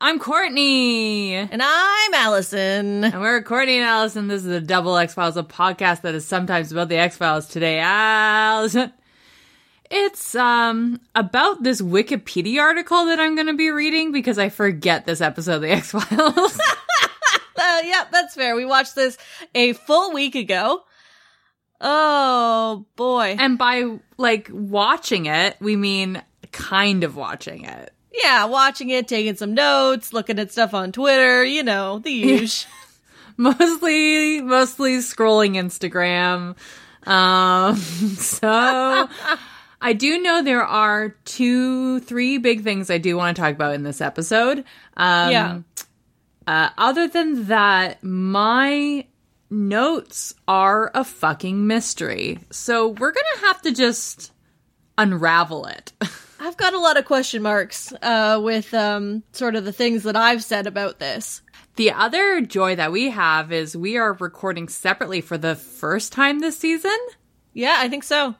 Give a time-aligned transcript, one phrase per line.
[0.00, 1.34] I'm Courtney.
[1.34, 3.04] And I'm Alison.
[3.04, 4.28] And we're Courtney and Alison.
[4.28, 7.48] This is the Double X Files, a podcast that is sometimes about the X Files.
[7.48, 8.94] Today, Alison.
[9.90, 15.04] It's um about this Wikipedia article that I'm going to be reading because I forget
[15.06, 16.58] this episode of the X Files.
[16.58, 16.62] uh,
[17.84, 18.56] yeah, that's fair.
[18.56, 19.18] We watched this
[19.54, 20.82] a full week ago.
[21.80, 23.36] Oh boy.
[23.38, 27.92] and by like watching it, we mean kind of watching it.
[28.12, 32.70] Yeah, watching it, taking some notes, looking at stuff on Twitter, you know, the usual.
[33.36, 36.54] Mostly mostly scrolling Instagram.
[37.06, 37.76] Um
[38.16, 39.08] so
[39.84, 43.74] I do know there are two, three big things I do want to talk about
[43.74, 44.64] in this episode.
[44.96, 45.58] Um, Yeah.
[46.46, 49.06] Uh, other than that, my
[49.50, 52.38] notes are a fucking mystery.
[52.50, 54.32] So we're going to have to just
[54.96, 55.92] unravel it.
[56.40, 60.16] I've got a lot of question marks uh, with um, sort of the things that
[60.16, 61.42] I've said about this.
[61.76, 66.38] the other joy that we have is we are recording separately for the first time
[66.38, 66.96] this season.
[67.52, 68.34] Yeah, I think so.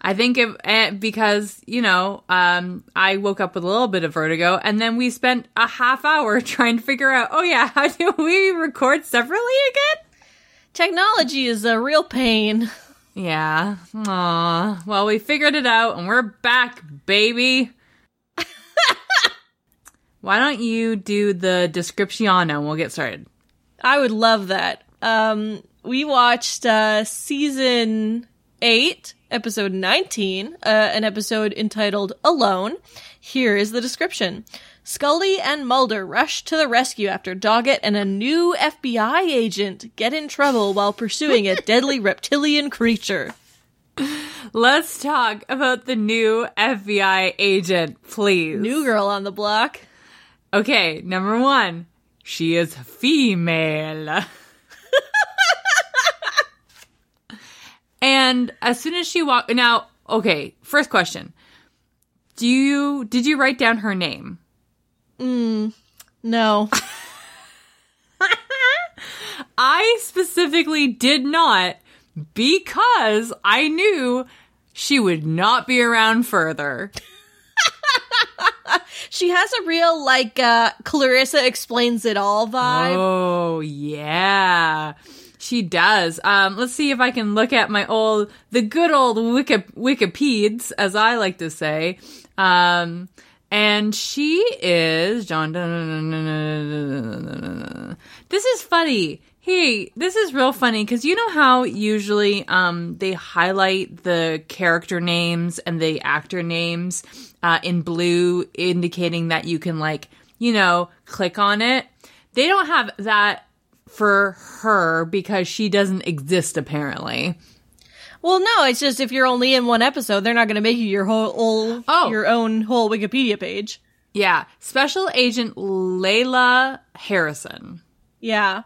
[0.00, 4.04] I think if, eh, because, you know, um, I woke up with a little bit
[4.04, 7.68] of vertigo and then we spent a half hour trying to figure out, oh yeah,
[7.74, 9.38] how do we record separately
[9.70, 10.04] again?
[10.72, 12.70] Technology is a real pain.
[13.14, 13.76] Yeah.
[13.94, 14.82] Aw.
[14.86, 17.72] Well, we figured it out and we're back, baby.
[20.20, 23.26] Why don't you do the description and we'll get started?
[23.82, 24.84] I would love that.
[25.02, 28.26] Um, we watched uh, season
[28.60, 32.76] 8, episode 19, uh, an episode entitled Alone.
[33.20, 34.44] Here is the description.
[34.82, 40.14] Scully and Mulder rush to the rescue after Doggett and a new FBI agent get
[40.14, 43.34] in trouble while pursuing a deadly reptilian creature.
[44.52, 48.58] Let's talk about the new FBI agent, please.
[48.58, 49.80] New girl on the block.
[50.54, 51.86] Okay, number one,
[52.22, 54.24] she is female.
[58.00, 61.32] and as soon as she walked, now, okay, first question.
[62.36, 64.38] Do you, did you write down her name?
[66.22, 66.70] No.
[69.58, 71.76] I specifically did not
[72.34, 74.26] because I knew
[74.72, 76.92] she would not be around further.
[79.10, 82.94] She has a real, like, uh, Clarissa explains it all vibe.
[82.96, 84.94] Oh, yeah.
[85.48, 86.20] She does.
[86.22, 90.94] Um, let's see if I can look at my old, the good old Wiki, as
[90.94, 91.98] I like to say.
[92.36, 93.08] Um,
[93.50, 95.52] and she is John.
[98.28, 99.22] This is funny.
[99.40, 105.00] Hey, this is real funny because you know how usually um, they highlight the character
[105.00, 107.02] names and the actor names
[107.42, 110.08] uh, in blue, indicating that you can like
[110.38, 111.86] you know click on it.
[112.34, 113.47] They don't have that
[113.90, 114.32] for
[114.62, 117.38] her because she doesn't exist apparently.
[118.22, 120.76] Well, no, it's just if you're only in one episode, they're not going to make
[120.76, 122.10] you your whole, whole Oh.
[122.10, 123.80] your own whole Wikipedia page.
[124.12, 127.82] Yeah, Special Agent Leyla Harrison.
[128.20, 128.62] Yeah.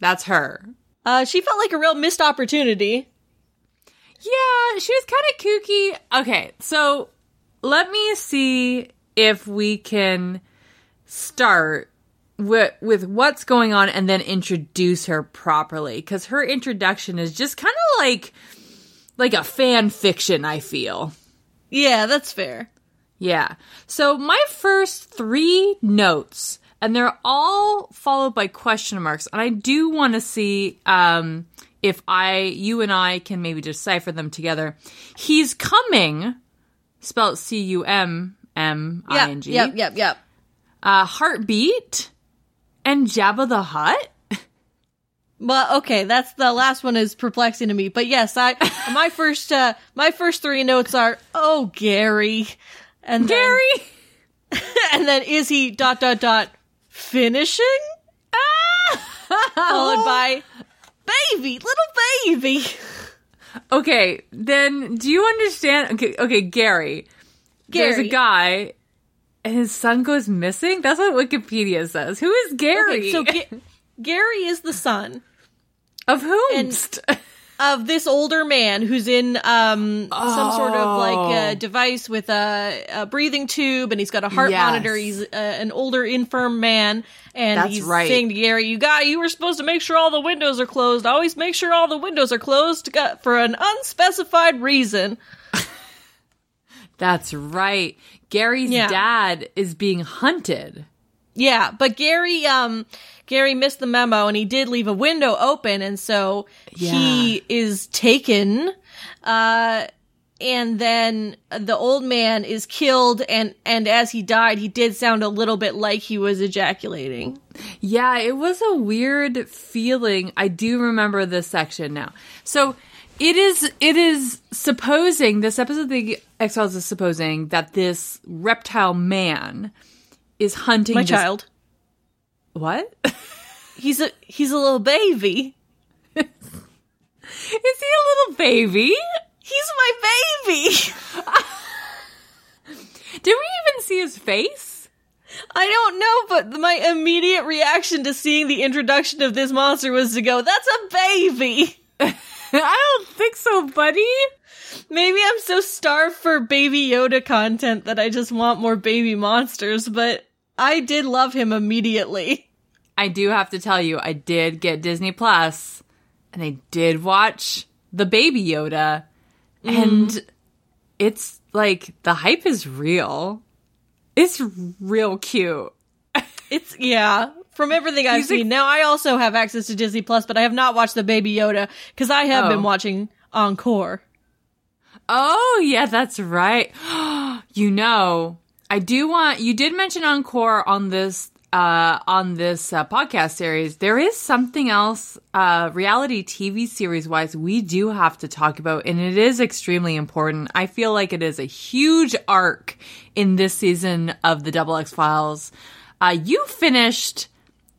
[0.00, 0.64] That's her.
[1.04, 3.08] Uh, she felt like a real missed opportunity.
[4.20, 6.20] Yeah, she was kind of kooky.
[6.22, 7.10] Okay, so
[7.62, 10.40] let me see if we can
[11.04, 11.90] start
[12.38, 17.56] with with what's going on and then introduce her properly because her introduction is just
[17.56, 18.32] kind of like
[19.16, 20.44] like a fan fiction.
[20.44, 21.12] I feel.
[21.70, 22.70] Yeah, that's fair.
[23.18, 23.56] Yeah.
[23.86, 29.90] So my first three notes, and they're all followed by question marks, and I do
[29.90, 31.46] want to see um,
[31.82, 34.76] if I, you and I, can maybe decipher them together.
[35.16, 36.34] He's coming,
[37.00, 40.18] spelled C U M M I Yep, yep, yep, yep.
[40.80, 42.10] Uh, heartbeat
[42.88, 44.08] and Jabba the Hutt.
[45.38, 47.90] Well, okay, that's the last one is perplexing to me.
[47.90, 48.56] But yes, I
[48.92, 52.48] my first uh my first three notes are oh Gary,
[53.02, 53.86] and then, Gary.
[54.94, 56.48] and then is he dot dot dot
[56.88, 57.64] finishing
[59.54, 60.42] followed by
[61.06, 62.64] baby little baby.
[63.70, 65.92] Okay, then do you understand?
[65.92, 67.06] Okay, okay, Gary.
[67.68, 68.72] There's a guy,
[69.44, 70.80] his son goes missing.
[70.82, 72.18] That's what Wikipedia says.
[72.20, 72.98] Who is Gary?
[72.98, 73.48] Okay, so Ga-
[74.02, 75.22] Gary is the son.
[76.06, 76.70] of whom?
[77.60, 82.84] of this older man who's in um some sort of like a device with a,
[82.92, 84.64] a breathing tube and he's got a heart Yes.
[84.64, 87.02] monitor he's uh, an older infirm man
[87.34, 88.06] and That's he's right.
[88.06, 90.66] saying to Gary you got you were supposed to make sure all the windows are
[90.66, 95.18] closed always make sure all the windows are closed for an unspecified reason
[96.98, 97.96] That's right.
[98.30, 98.88] Gary's Yeah.
[98.88, 100.84] dad is being hunted.
[101.34, 102.84] Yeah, but Gary um
[103.26, 107.86] Gary missed the memo and he did leave a window open and so he is
[107.88, 108.72] taken
[109.24, 109.86] uh
[110.40, 115.22] and then the old man is killed and and as he died he did sound
[115.22, 117.38] a little bit like he was ejaculating.
[117.80, 120.32] Yeah, it was a weird feeling.
[120.36, 122.12] I do remember this section now.
[122.44, 122.74] So
[123.20, 128.20] it is it is supposing this episode of the X Files is supposing that this
[128.26, 129.72] reptile man
[130.38, 131.46] is hunting My this- child.
[132.52, 132.94] What?
[133.76, 135.54] He's a he's a little baby.
[136.16, 138.96] is he a little baby?
[139.38, 139.92] He's my
[140.46, 140.74] baby.
[143.22, 144.88] Did we even see his face?
[145.54, 150.14] I don't know, but my immediate reaction to seeing the introduction of this monster was
[150.14, 151.76] to go, "That's a baby."
[152.52, 154.06] I don't think so, buddy.
[154.90, 159.88] Maybe I'm so starved for baby Yoda content that I just want more baby monsters,
[159.88, 162.48] but I did love him immediately.
[162.96, 165.82] I do have to tell you, I did get Disney Plus,
[166.32, 169.04] and I did watch the Baby Yoda,
[169.64, 169.68] mm-hmm.
[169.68, 170.26] and
[170.98, 173.42] it's like the hype is real.
[174.16, 174.42] It's
[174.80, 175.72] real cute.
[176.50, 178.48] It's yeah, from everything I've seen.
[178.48, 181.34] now I also have access to Disney Plus, but I have not watched the baby
[181.34, 182.48] Yoda because I have Oh.
[182.50, 184.00] been watching Encore.
[185.08, 186.72] Oh, yeah, that's right.
[187.54, 188.38] you know,
[188.70, 193.78] I do want you did mention Encore on this uh on this uh, podcast series.
[193.78, 198.84] There is something else uh reality TV series wise we do have to talk about
[198.86, 200.50] and it is extremely important.
[200.54, 202.76] I feel like it is a huge arc
[203.16, 205.50] in this season of the Double X Files.
[206.02, 207.28] Uh you finished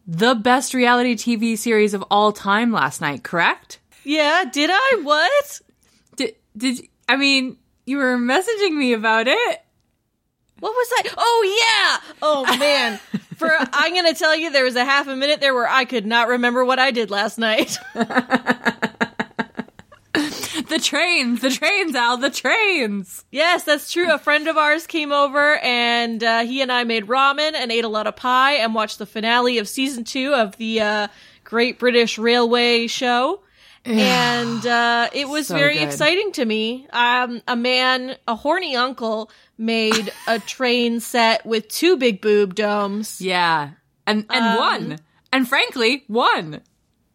[0.09, 3.79] the best reality TV series of all time last night, correct?
[4.03, 5.01] Yeah, did I?
[5.03, 5.61] What?
[6.15, 9.61] Did did I mean, you were messaging me about it.
[10.59, 11.09] What was I?
[11.15, 12.13] Oh yeah!
[12.23, 12.99] Oh man.
[13.35, 16.07] For I'm gonna tell you, there was a half a minute there where I could
[16.07, 17.77] not remember what I did last night.
[20.69, 23.25] The trains, the trains, Al, the trains.
[23.31, 24.11] Yes, that's true.
[24.11, 27.83] A friend of ours came over and uh, he and I made ramen and ate
[27.83, 31.07] a lot of pie and watched the finale of season two of the uh,
[31.43, 33.41] Great British Railway show.
[33.85, 35.83] And uh, it was So very good.
[35.83, 36.87] exciting to me.
[36.93, 43.19] Um, a man, a horny uncle, made a train set with two big boob domes.
[43.21, 43.71] Yeah.
[44.05, 44.99] And and one.
[45.31, 46.61] And frankly, one.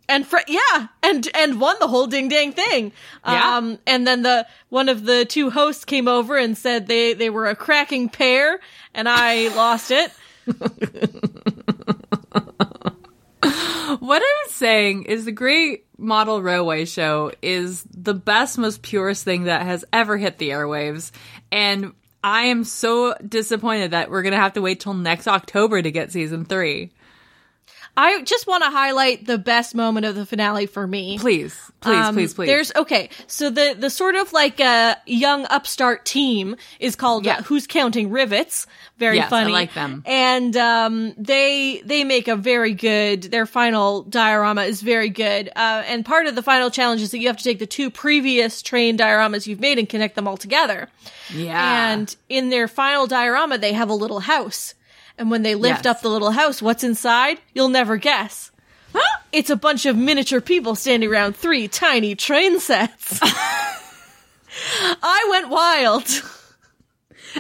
[0.09, 2.93] And fr- yeah, and and won the whole ding dang thing.
[3.27, 3.57] Yeah.
[3.57, 7.31] Um, and then the one of the two hosts came over and said they they
[7.31, 8.61] were a cracking pair,
[8.95, 10.13] and I lost it.
[14.01, 19.45] What I'm saying is the Great Model Railway Show is the best, most purest thing
[19.45, 21.11] that has ever hit the airwaves.
[21.53, 21.93] And
[22.23, 25.91] I am so disappointed that we're going to have to wait till next October to
[25.91, 26.93] get season three.
[27.97, 31.17] I just want to highlight the best moment of the finale for me.
[31.19, 32.47] Please, please, Um, please, please.
[32.49, 33.09] There's okay.
[33.29, 37.37] So the the sort of like a young upstart team is called Yeah.
[37.39, 38.67] uh, Who's Counting Rivets.
[38.99, 39.53] Very Yes, I funny.
[39.53, 40.03] like them.
[40.07, 43.23] And um, they they make a very good.
[43.25, 45.49] Their final diorama is very good.
[45.55, 47.91] Uh, and part of the final challenge is that you have to take the two
[47.91, 50.89] previous train dioramas you've made and connect them all together.
[51.33, 51.93] yeah.
[51.93, 54.75] And in their final diorama, they have a little house.
[55.19, 55.97] And when they lift Yes.
[55.97, 57.39] up the little house, what's inside?
[57.55, 58.51] You'll never guess.
[59.33, 63.19] It's a bunch of miniature people standing around three tiny train sets.
[65.03, 66.07] I went wild.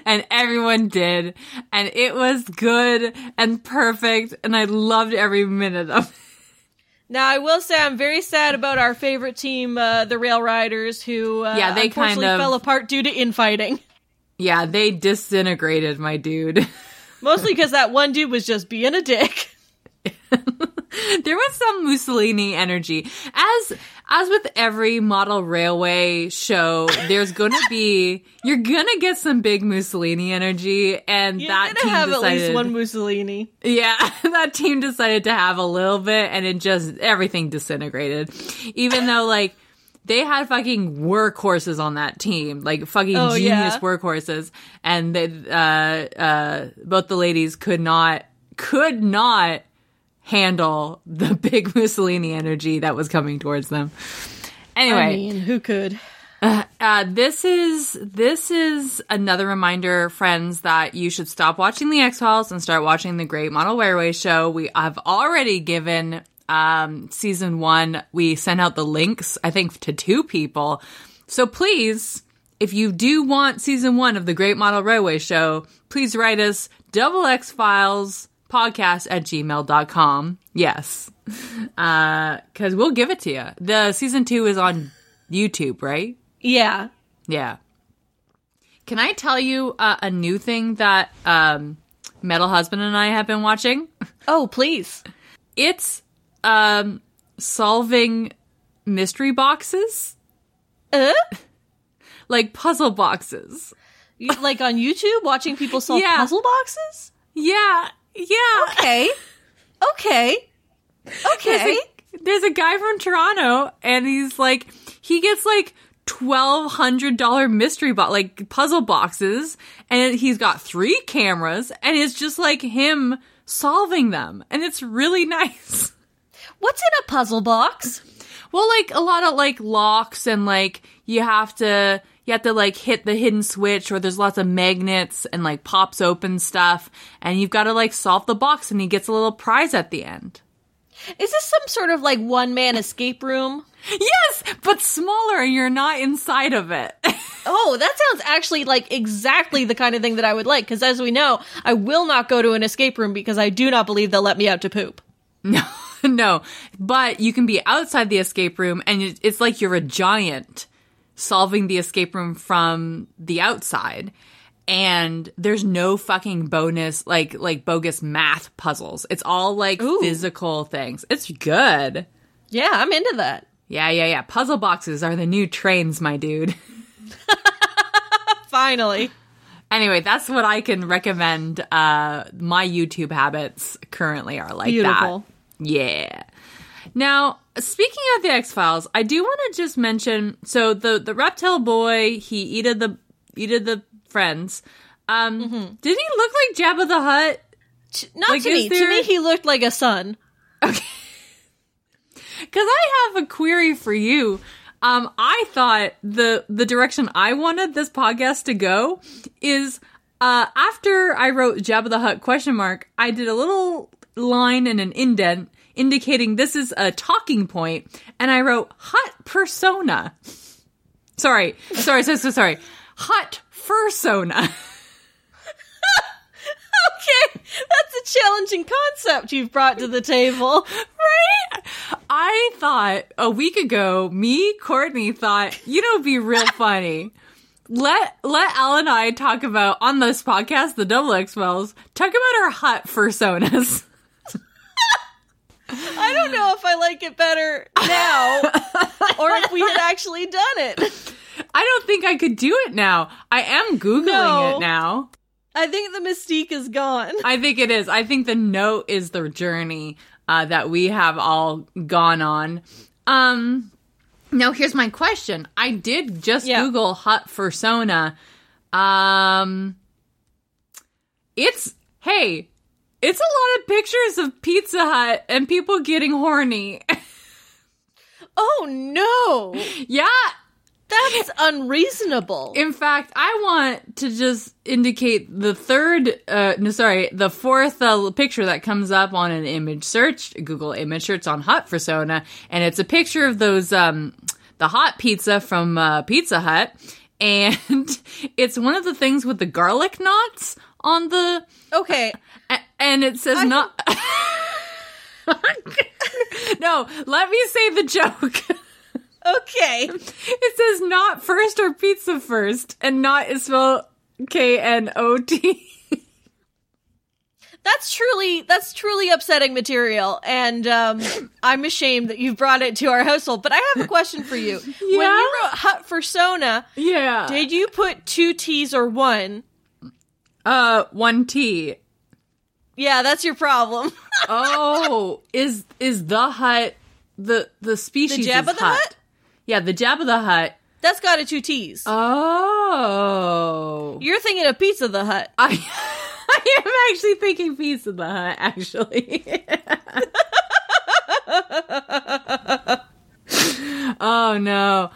[0.04, 1.34] and everyone did.
[1.72, 4.34] And it was good and perfect.
[4.42, 6.16] And I loved every minute of it.
[7.08, 11.02] Now, I will say I'm very sad about our favorite team, uh, the Rail Riders,
[11.02, 13.78] who uh, Yeah, they unfortunately kind of- fell apart due to infighting.
[14.38, 16.66] Yeah, they disintegrated my dude.
[17.24, 19.50] Mostly because that one dude was just being a dick.
[20.04, 23.06] there was some Mussolini energy.
[23.32, 23.72] As
[24.08, 30.32] as with every model railway show, there's gonna be you're gonna get some big Mussolini
[30.32, 33.50] energy, and You're that team have decided, at least one Mussolini.
[33.62, 38.30] yeah, that team decided to have a little bit, and it just everything disintegrated.
[38.74, 39.56] Even though like
[40.04, 43.78] they had fucking workhorses on that team, like fucking Oh, genius yeah.
[43.80, 44.50] workhorses,
[44.82, 48.24] and they, uh, uh, both the ladies could not
[48.56, 49.62] could not
[50.22, 53.90] handle the big Mussolini energy that was coming towards them.
[54.76, 55.98] Anyway, I mean, who could?
[56.42, 62.18] uh, this is this is another reminder, friends, that you should stop watching the X
[62.18, 64.50] Files and start watching the Great Model Railway Show.
[64.50, 68.02] We have already given um, season one.
[68.12, 70.82] We sent out the links, I think, to two people.
[71.26, 72.22] So please,
[72.60, 76.68] if you do want season one of the Great Model Railway Show, please write us
[76.92, 80.38] double X Files podcast at gmail.com.
[80.52, 81.10] Yes.
[81.78, 83.44] Uh, cause we'll give it to you.
[83.58, 84.92] The season two is on
[85.30, 86.16] YouTube, right?
[86.40, 86.88] Yeah.
[87.26, 87.56] Yeah.
[88.86, 91.78] Can I tell you uh, a new thing that um,
[92.22, 93.88] Metal Husband and I have been watching?
[94.28, 95.02] Oh, please.
[95.56, 96.02] It's
[96.44, 97.00] um,
[97.38, 98.32] solving
[98.86, 100.16] mystery boxes,
[100.92, 101.12] Uh?
[102.28, 103.72] like puzzle boxes.
[104.18, 106.16] You- like on YouTube, watching people solve Yeah.
[106.16, 107.10] puzzle boxes?
[107.34, 108.36] Yeah, yeah.
[108.72, 109.10] Okay.
[109.92, 110.48] Okay.
[111.34, 111.56] Okay.
[111.58, 114.66] There's a, there's a guy from Toronto, and he's like,
[115.00, 115.74] he gets like
[116.06, 119.56] twelve hundred dollar mystery box, like puzzle boxes,
[119.90, 125.24] and he's got three cameras, and it's just like him solving them, and it's really
[125.40, 125.92] nice.
[126.64, 128.00] What's in a puzzle box?
[128.50, 132.54] Well, like a lot of like locks and like you have to you have to
[132.54, 136.90] like hit the hidden switch or there's lots of magnets and like pops open stuff
[137.20, 139.90] and you've got to like solve the box and he gets a little prize at
[139.90, 140.40] the end.
[141.18, 143.66] Is this some sort of like one man escape room?
[144.00, 146.94] Yes, but smaller and you're not inside of it.
[147.46, 150.64] Oh, that sounds actually like exactly the kind of thing that I would like.
[150.64, 153.70] Because as we know, I will not go to an escape room because I do
[153.70, 155.02] not believe they'll let me out to poop.
[155.42, 155.60] no.
[156.08, 156.42] No,
[156.78, 160.66] but you can be outside the escape room and it's like you're a giant
[161.16, 164.12] solving the escape room from the outside.
[164.66, 169.04] And there's no fucking bonus, like, like bogus math puzzles.
[169.10, 170.00] It's all like Ooh.
[170.00, 171.04] physical things.
[171.10, 172.06] It's good.
[172.48, 173.46] Yeah, I'm into that.
[173.68, 174.22] Yeah, yeah, yeah.
[174.22, 176.54] Puzzle boxes are the new trains, my dude.
[178.48, 179.10] Finally.
[179.70, 181.60] Anyway, that's what I can recommend.
[181.72, 185.20] Uh, my YouTube habits currently are like Beautiful.
[185.20, 185.33] that.
[185.58, 186.22] Yeah.
[186.94, 190.36] Now, speaking of the X Files, I do want to just mention.
[190.44, 192.98] So the the reptile boy, he eated the
[193.36, 194.62] eated the friends.
[195.08, 195.74] Um, Mm-hmm.
[195.80, 197.40] did he look like Jabba the Hutt?
[198.16, 198.68] Not Like, to me.
[198.68, 200.16] To me, he looked like a son.
[200.62, 200.84] Okay.
[202.40, 204.40] Because I have a query for you.
[204.82, 209.00] Um, I thought the the direction I wanted this podcast to go
[209.40, 209.80] is
[210.20, 214.80] uh, after I wrote Jabba the Hutt question mark, I did a little line and
[214.80, 217.86] an indent indicating this is a talking point,
[218.18, 220.14] and I wrote Hut persona.
[221.16, 222.58] Sorry, sorry, so so sorry.
[222.96, 224.50] Hut fursona.
[227.04, 230.66] Okay, that's a challenging concept you've brought to the table.
[230.66, 231.62] Right?
[232.10, 237.10] I thought a week ago, me, Courtney, thought, you know, be real funny.
[237.68, 242.10] Let let Al and I talk about on this podcast, the Double X Files, talk
[242.10, 243.84] about our hot personas.
[245.68, 248.40] I don't know if I like it better now
[249.18, 251.14] or if we had actually done it.
[251.54, 253.08] I don't think I could do it now.
[253.32, 254.56] I am googling No.
[254.56, 255.10] it now.
[255.54, 257.12] I think the mystique is gone.
[257.24, 257.88] I think it is.
[257.88, 259.96] I think the note is the journey
[260.28, 262.62] uh, that we have all gone on.
[263.06, 263.70] Um,
[264.32, 265.46] now here's my question.
[265.56, 266.62] I did just Yeah.
[266.64, 268.16] Google hut fursona.
[268.72, 269.76] Um,
[271.36, 272.48] it's hey,
[273.04, 276.80] it's a lot of pictures of Pizza Hut and people getting horny.
[278.36, 279.54] Oh no!
[279.86, 280.06] yeah.
[280.88, 282.52] That's unreasonable.
[282.56, 288.10] In fact, I want to just indicate the third, uh, no, sorry, the fourth uh,
[288.10, 292.62] picture that comes up on an image search, Google image search on Hut Fursona, and
[292.64, 294.14] it's a picture of those, um,
[294.58, 296.72] the hot pizza from uh, Pizza Hut,
[297.20, 297.58] and
[298.36, 302.12] it's one of the things with the garlic knots on the, Okay,
[302.50, 303.72] a- and it says not.
[306.60, 308.42] no, let me say the joke.
[309.26, 309.88] okay.
[309.90, 313.84] It says not first or pizza first, and not is spelled
[314.30, 315.66] K N O T.
[317.62, 321.00] That's truly that's truly upsetting material, and um,
[321.42, 323.42] I'm ashamed that you've brought it to our household.
[323.42, 324.58] But I have a question for you.
[324.58, 325.00] When you
[325.42, 327.26] wrote "hut fursona, Yeah.
[327.26, 329.44] did you put two T's or one?
[330.44, 331.76] uh, one T.
[332.76, 333.92] Yeah, that's your problem.
[334.26, 336.74] Oh, is is the hut
[337.18, 338.26] the the the species?
[338.26, 338.96] Jabba is the hut?
[339.44, 340.56] Yeah, the Jabba the Hut.
[340.80, 341.82] That's got a two T's.
[341.86, 345.30] Oh, You're thinking of Pizza the Hut.
[345.38, 345.48] I
[346.30, 348.36] I am actually thinking Pizza the Hut.
[348.38, 349.24] Actually.
[354.00, 354.90] oh no.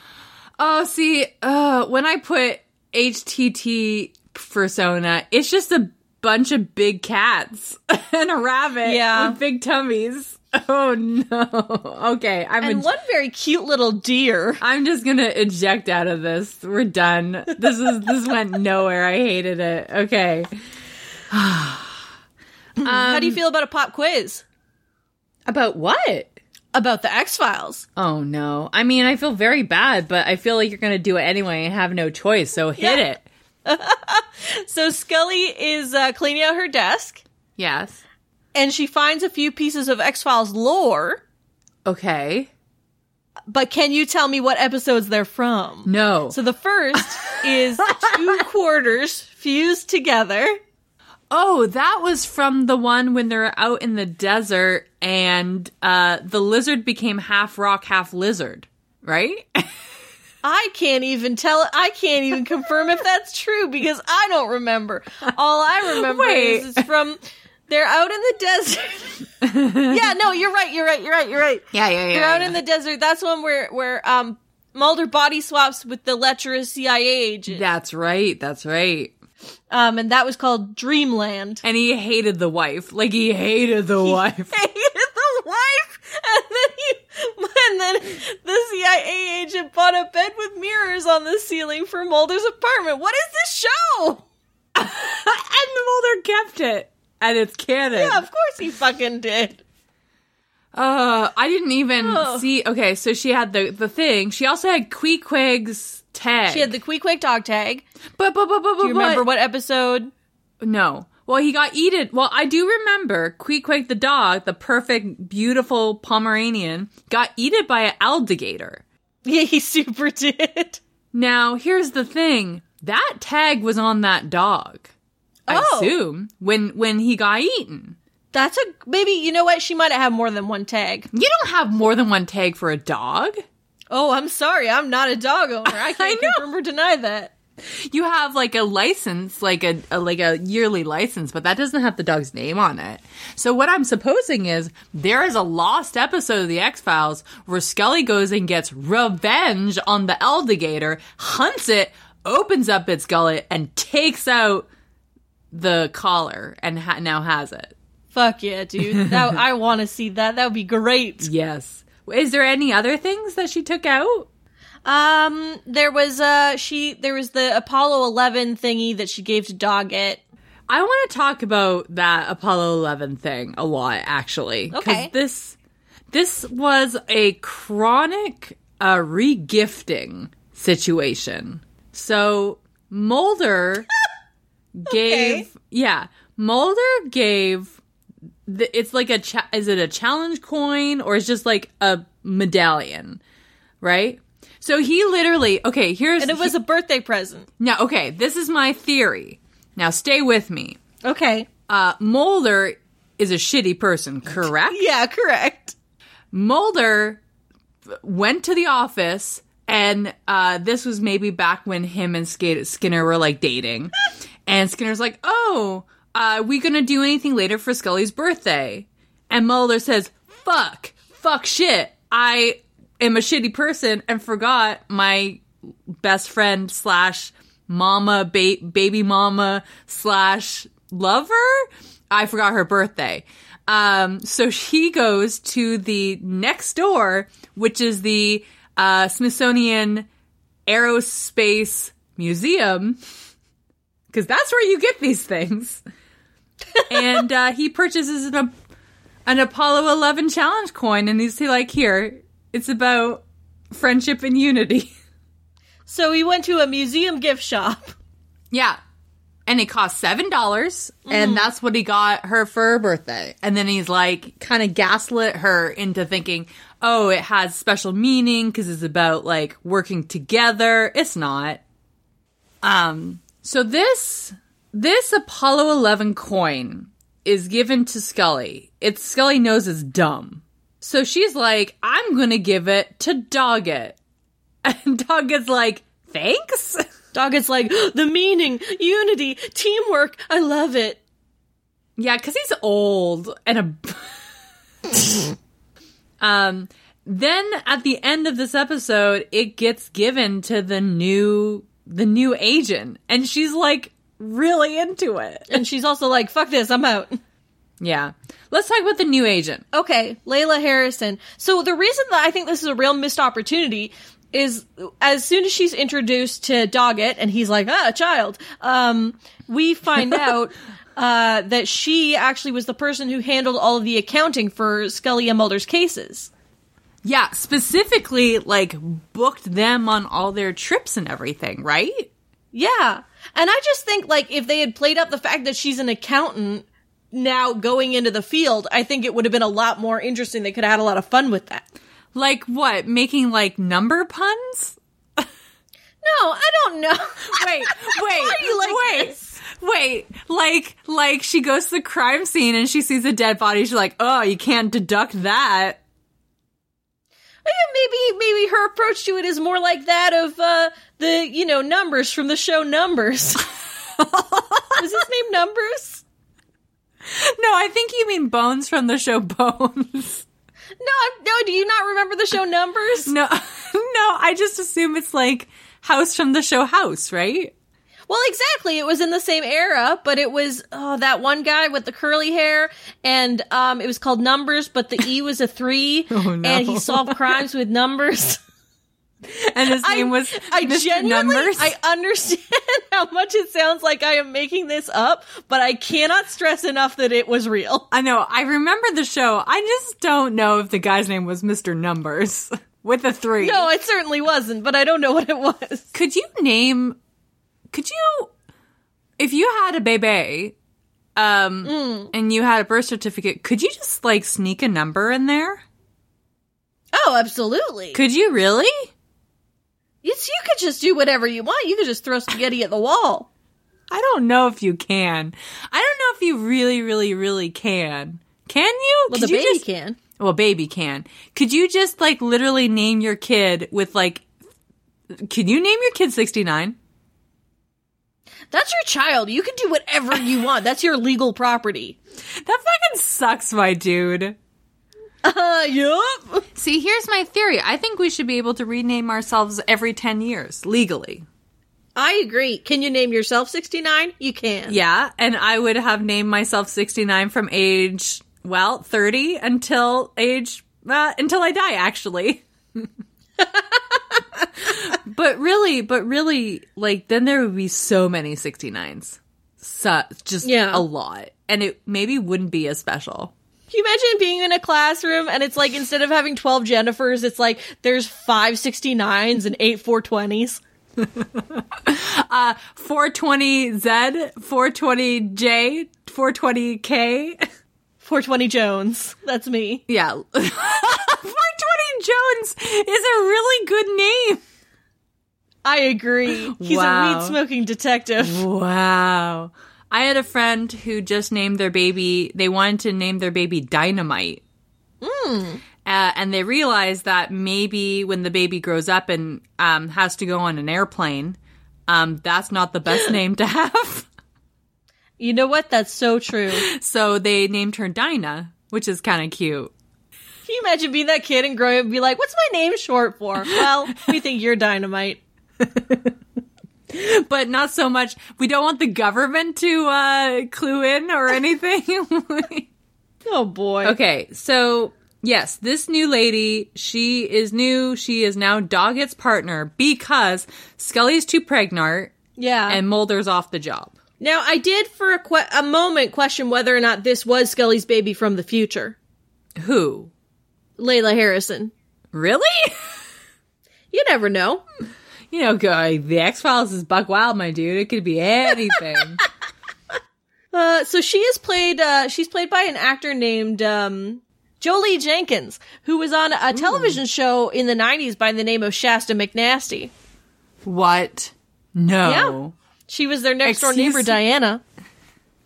[0.59, 2.61] Oh, see, uh, when I put
[2.93, 7.79] HTT persona, it's just a bunch of big cats
[8.13, 9.31] and a rabbit Yeah.
[9.31, 10.35] with big tummies.
[10.67, 12.13] Oh no.
[12.15, 14.57] Okay, I'm And one very cute little deer.
[14.63, 16.63] I'm just gonna eject out of this.
[16.63, 17.45] We're done.
[17.59, 19.05] This is this went nowhere.
[19.07, 19.91] I hated it.
[19.91, 20.47] Okay.
[21.31, 21.77] How
[23.21, 24.45] do you um, feel about a pop quiz?
[25.47, 26.29] About what?
[26.73, 27.87] About the X Files.
[27.97, 28.71] Oh no.
[28.73, 31.65] I mean, I feel very bad, but I feel like you're gonna do it anyway
[31.67, 32.51] and have no choice.
[32.51, 33.05] So hit Yeah.
[33.13, 33.28] it.
[34.67, 37.23] So Scully is uh, cleaning out her desk,
[37.57, 38.03] Yes.
[38.55, 41.23] and she finds a few pieces of X Files lore.
[41.85, 42.49] Okay.
[43.47, 45.85] But can you tell me what episodes they're from?
[45.87, 46.31] No.
[46.31, 47.81] So the first is
[48.17, 50.47] two quarters fused together.
[51.31, 56.41] Oh, that was from the one when they're out in the desert and uh the
[56.41, 58.67] lizard became half rock, half lizard,
[59.03, 59.47] right?
[60.43, 61.69] I can't even tell.
[61.73, 65.03] I can't even confirm if that's true because I don't remember.
[65.37, 66.63] All I remember Wait.
[66.63, 67.19] is from
[67.69, 69.29] they're out in the desert.
[69.97, 70.73] yeah, no, you're right.
[70.73, 71.03] You're right.
[71.03, 71.29] You're right.
[71.29, 71.63] You're right.
[71.73, 72.15] Yeah, yeah, yeah.
[72.15, 73.01] They're out in the desert.
[73.01, 74.39] That's one where where um
[74.75, 77.59] Mulder body swaps with the lecherous CIA agent.
[77.59, 78.39] That's right.
[78.39, 79.13] That's right.
[79.71, 81.61] Um, and that was called Dreamland.
[81.65, 82.93] And he hated the wife.
[82.93, 84.37] Like he hated the wife.
[84.55, 86.95] hated the wife, and then he,
[87.71, 87.95] and then
[88.45, 92.99] the CIA agent bought a bed with mirrors on the ceiling for Mulder's apartment.
[93.01, 94.25] What is this show?
[94.77, 96.91] and Mulder kept it.
[97.21, 97.99] And it's canon.
[97.99, 99.65] Yeah, of course he fucking did.
[100.73, 102.39] Uh, I didn't even Oh.
[102.39, 102.63] see.
[102.65, 104.31] Okay, so she had the the thing.
[104.31, 106.53] She also had Queequeg's tag.
[106.53, 107.85] She had the Queequeg dog tag.
[108.17, 110.13] but but but but Do you remember what episode?
[110.61, 111.07] No.
[111.29, 112.09] Well, he got eaten.
[112.13, 117.95] Well, I do remember Queequeg the dog, the perfect, beautiful Pomeranian, got eaten by an
[118.01, 118.85] alligator.
[119.25, 120.79] Yeah, he super did.
[121.13, 124.89] Now, here's the thing: that tag was on that dog.
[125.47, 125.77] I Oh.
[125.77, 127.97] assume when when he got eaten.
[128.33, 129.11] That's a maybe.
[129.11, 129.61] You know what?
[129.61, 131.11] She might have had more than one tag.
[131.13, 133.35] You don't have more than one tag for a dog.
[133.91, 134.71] Oh, I'm sorry.
[134.71, 135.65] I'm not a dog owner.
[135.75, 136.31] I can't know.
[136.39, 137.35] confirm or deny that.
[137.93, 141.81] You have like a license, like a, a like a yearly license, but that doesn't
[141.81, 143.01] have the dog's name on it.
[143.37, 147.61] So what I'm supposing is there is a lost episode of the X Files where
[147.61, 151.93] Scully goes and gets revenge on the alligator, hunts it,
[152.25, 154.69] opens up its gullet, and takes out
[155.53, 157.77] the collar, and ha- now has it.
[158.11, 159.11] Fuck yeah, dude.
[159.11, 160.37] That, I want to see that.
[160.37, 161.29] That would be great.
[161.29, 161.85] Yes.
[162.13, 164.29] Is there any other things that she took out?
[164.85, 169.55] Um, there was uh she there was the Apollo 11 thingy that she gave to
[169.55, 170.19] Doggett.
[170.69, 174.71] I want to talk about that Apollo 11 thing a lot, actually.
[174.75, 175.11] Okay.
[175.13, 175.57] This
[176.11, 181.65] this was a chronic uh, regifting situation.
[181.93, 182.59] So
[182.91, 183.87] Mulder
[184.93, 187.81] gave, yeah, Mulder gave.
[188.47, 192.01] The, it's like a cha- is it a challenge coin or is just like a
[192.23, 193.21] medallion,
[193.83, 194.21] right?
[194.69, 195.95] So he literally okay.
[195.95, 197.49] Here's And it was a birthday present.
[197.59, 198.11] now okay.
[198.11, 199.41] This is my theory.
[199.77, 201.49] Now stay with me Okay.
[201.71, 202.75] uh, Mulder
[203.19, 204.75] is a shitty person, correct?
[204.81, 205.75] Yeah, correct.
[206.31, 207.23] Mulder
[208.03, 213.05] went to the office, and uh, this was maybe back when him and Sk- Skinner
[213.05, 213.91] were like dating.
[214.47, 218.87] And Skinner's like, "Oh, uh, we gonna do anything later for Scully's birthday?"
[219.29, 221.93] And Mulder says, "Fuck, fuck, shit.
[222.11, 222.63] I
[223.01, 225.41] am a shitty person and forgot my
[225.87, 227.33] best friend slash
[227.67, 231.35] mama ba- baby mama slash lover?
[232.11, 233.25] I forgot her birthday.
[233.67, 238.45] Um so she goes to the next door which is the
[238.77, 240.09] uh smithsonian
[240.67, 242.97] aerospace museum
[244.07, 245.83] because that's where you get these things.
[246.91, 248.53] And uh he purchases an,
[249.27, 253.25] an apollo 11 challenge coin and he's like here it's about
[253.73, 254.91] friendship and unity
[255.91, 257.83] So we went to a museum gift shop.
[258.51, 258.77] Yeah.
[259.47, 263.35] And it cost seven dollars, and that's what he got her for her birthday.
[263.43, 266.47] And then he's like, kind of gaslit her into thinking,
[266.83, 270.93] oh, it has special meaning because it's about like working together.
[270.95, 271.61] It's not.
[272.63, 273.21] Um.
[273.41, 274.35] So this
[274.75, 276.89] this Apollo Eleven coin
[277.25, 278.73] is given to Scully.
[278.83, 280.43] It's Scully knows is dumb,
[280.81, 283.93] so she's like, I'm gonna give it to Doggett,
[284.65, 286.77] and Doggett's like, thanks.
[287.13, 290.17] Doggett's like, the meaning, unity, teamwork.
[290.31, 291.01] I love it.
[291.97, 293.77] Yeah, because he's old and
[294.85, 295.37] a.
[296.25, 296.69] um.
[297.11, 302.37] Then at the end of this episode, it gets given to the new the new
[302.39, 305.47] agent, and she's like really into it.
[305.51, 307.11] And she's also like, fuck this, I'm out.
[307.81, 308.13] Yeah.
[308.51, 309.67] Let's talk about the new agent.
[309.73, 311.19] Okay, Leyla Harrison.
[311.37, 313.93] So the reason that I think this is a real missed opportunity
[314.33, 314.67] is
[315.01, 319.75] as soon as she's introduced to Doggett and he's like, ah, a child, um, we
[319.75, 320.53] find out
[320.97, 325.29] uh, that she actually was the person who handled all of the accounting for Scully
[325.29, 326.31] and Mulder's cases.
[327.05, 328.77] Yeah, specifically like
[329.13, 332.11] booked them on all their trips and everything, right?
[332.51, 333.03] Yeah.
[333.35, 335.89] And I just think like if they had played up the fact that she's an
[335.89, 336.67] accountant
[337.11, 340.43] now going into the field, I think it would have been a lot more interesting.
[340.43, 341.69] They could have had a lot of fun with that.
[342.15, 342.87] Like what?
[342.87, 344.79] Making like number puns?
[345.17, 346.93] No, I don't know.
[347.47, 347.67] Wait, wait,
[348.01, 349.07] Why are you like wait.
[349.09, 349.41] this?
[349.61, 353.61] Wait, like like she goes to the crime scene and she sees a dead body.
[353.61, 355.81] She's like, "Oh, you can't deduct that."
[357.75, 361.61] maybe maybe her approach to it is more like that of uh, the you know
[361.61, 363.35] numbers from the show Numbers.
[364.83, 365.98] Is his name Numbers?
[367.41, 370.27] No, I think you mean Bones from the show Bones.
[370.71, 371.33] No, no.
[371.47, 373.07] Do you not remember the show Numbers?
[373.07, 375.49] No, no, I just assume it's like
[375.81, 377.55] House from the show House, right?
[378.09, 378.79] Well, exactly.
[378.79, 381.93] It was in the same era, but it was oh that one guy with the
[381.93, 382.71] curly hair,
[383.05, 386.49] and um, it was called Numbers, but the E was a three, Oh, no.
[386.49, 388.39] and he solved crimes with numbers.
[389.57, 390.85] And his I- name was I Mr.
[390.85, 391.57] genuinely, Numbers.
[391.61, 392.41] I understand
[392.93, 396.97] how much it sounds like I am making this up, but I cannot stress enough
[396.97, 397.89] that it was real.
[397.91, 398.25] I know.
[398.29, 399.43] I remember the show.
[399.45, 401.77] I just don't know if the guy's name was Mr.
[401.77, 402.51] Numbers
[402.85, 403.47] with a three.
[403.49, 405.91] No, it certainly wasn't, but I don't know what it was.
[405.93, 406.97] Could you name?
[407.73, 408.29] Could you,
[409.19, 410.55] if you had a baby,
[411.17, 412.11] um, Mm.
[412.15, 415.61] and you had a birth certificate, could you just like sneak a number in there?
[416.93, 417.93] Oh, absolutely.
[417.93, 418.71] Could you really?
[420.09, 421.69] Yes, you could just do whatever you want.
[421.69, 423.31] You could just throw spaghetti at the wall.
[423.93, 425.35] I don't know if you can.
[425.73, 428.19] I don't know if you really, really, really can.
[428.49, 429.09] Can you?
[429.11, 429.97] Well, Could the you baby just- can.
[430.19, 431.07] Well, baby can.
[431.37, 434.23] Could you just like literally name your kid with like?
[435.31, 436.77] Can you name your kid sixty nine?
[438.51, 439.29] That's your child.
[439.31, 440.65] You can do whatever you want.
[440.65, 441.99] That's your legal property.
[442.07, 444.37] That fucking sucks, my dude.
[445.25, 446.45] Uh, yup.
[446.55, 447.61] See, here's my theory.
[447.63, 451.25] I think we should be able to rename ourselves every 10 years legally.
[451.97, 452.59] I agree.
[452.59, 454.13] Can you name yourself 69?
[454.21, 454.73] You can.
[454.73, 461.13] Yeah, and I would have named myself 69 from age, well, 30 until age, uh,
[461.19, 462.45] until I die, actually.
[465.07, 469.19] but really, but really, like, then there would be so many 69s.
[469.57, 470.71] So, just Yeah.
[470.73, 471.31] a lot.
[471.49, 473.35] And it maybe wouldn't be as special.
[473.71, 477.23] Can you imagine being in a classroom and it's like instead of having 12 Jennifers,
[477.25, 480.61] it's like there's five 69s and eight 420s?
[482.77, 487.49] 420Z, 420J, 420K.
[487.99, 489.15] 420 Jones.
[489.27, 489.85] That's me.
[489.87, 490.13] Yeah.
[490.33, 490.49] 420
[492.01, 492.55] Jones
[492.89, 494.39] is a really good name.
[495.65, 496.55] I agree.
[496.59, 497.13] He's Wow.
[497.13, 498.45] a weed smoking detective.
[498.45, 499.51] Wow.
[499.91, 503.61] I had a friend who just named their baby, they wanted to name their baby
[503.61, 504.43] Dynamite.
[505.89, 510.27] Uh, and they realized that maybe when the baby grows up and um, has to
[510.27, 511.37] go on an airplane,
[511.89, 514.07] um, that's not the best name to have.
[515.19, 515.71] You know what?
[515.71, 516.51] That's so true.
[516.81, 519.73] So they named her Dinah, which is kind of cute.
[520.47, 522.77] Can you imagine being that kid and growing up and be like, what's my name
[522.77, 523.43] short for?
[523.47, 525.23] Well, we think you're dynamite.
[527.29, 528.17] But not so much.
[528.39, 532.07] We don't want the government to uh, clue in or anything.
[533.31, 533.89] Oh boy.
[533.89, 537.95] Okay, so yes, this new lady, she is new.
[537.95, 540.47] She is now Doggett's partner because
[540.79, 542.69] Scully's too pregnant Yeah.
[542.71, 543.93] and Mulder's off the job.
[544.19, 547.85] now, I did for a, que- a moment question whether or not this was Scully's
[547.85, 548.97] baby from the future.
[549.63, 550.11] Who?
[550.79, 551.71] Leyla Harrison.
[552.13, 552.73] Really?
[553.93, 554.63] You never know.
[555.31, 557.77] You know, guy, the X Files is Buck Wild, my dude.
[557.79, 558.97] It could be anything.
[560.51, 564.23] Uh, so she is played, uh, she's played by an actor named, um,
[564.61, 568.75] Jolie Jenkins, who was on a television show in the 90s by the name of
[568.75, 569.91] Shasta McNasty.
[570.65, 571.33] what?
[571.75, 572.11] No.
[572.11, 572.51] Yeah.
[572.89, 574.63] She was their next door neighbor, Diana.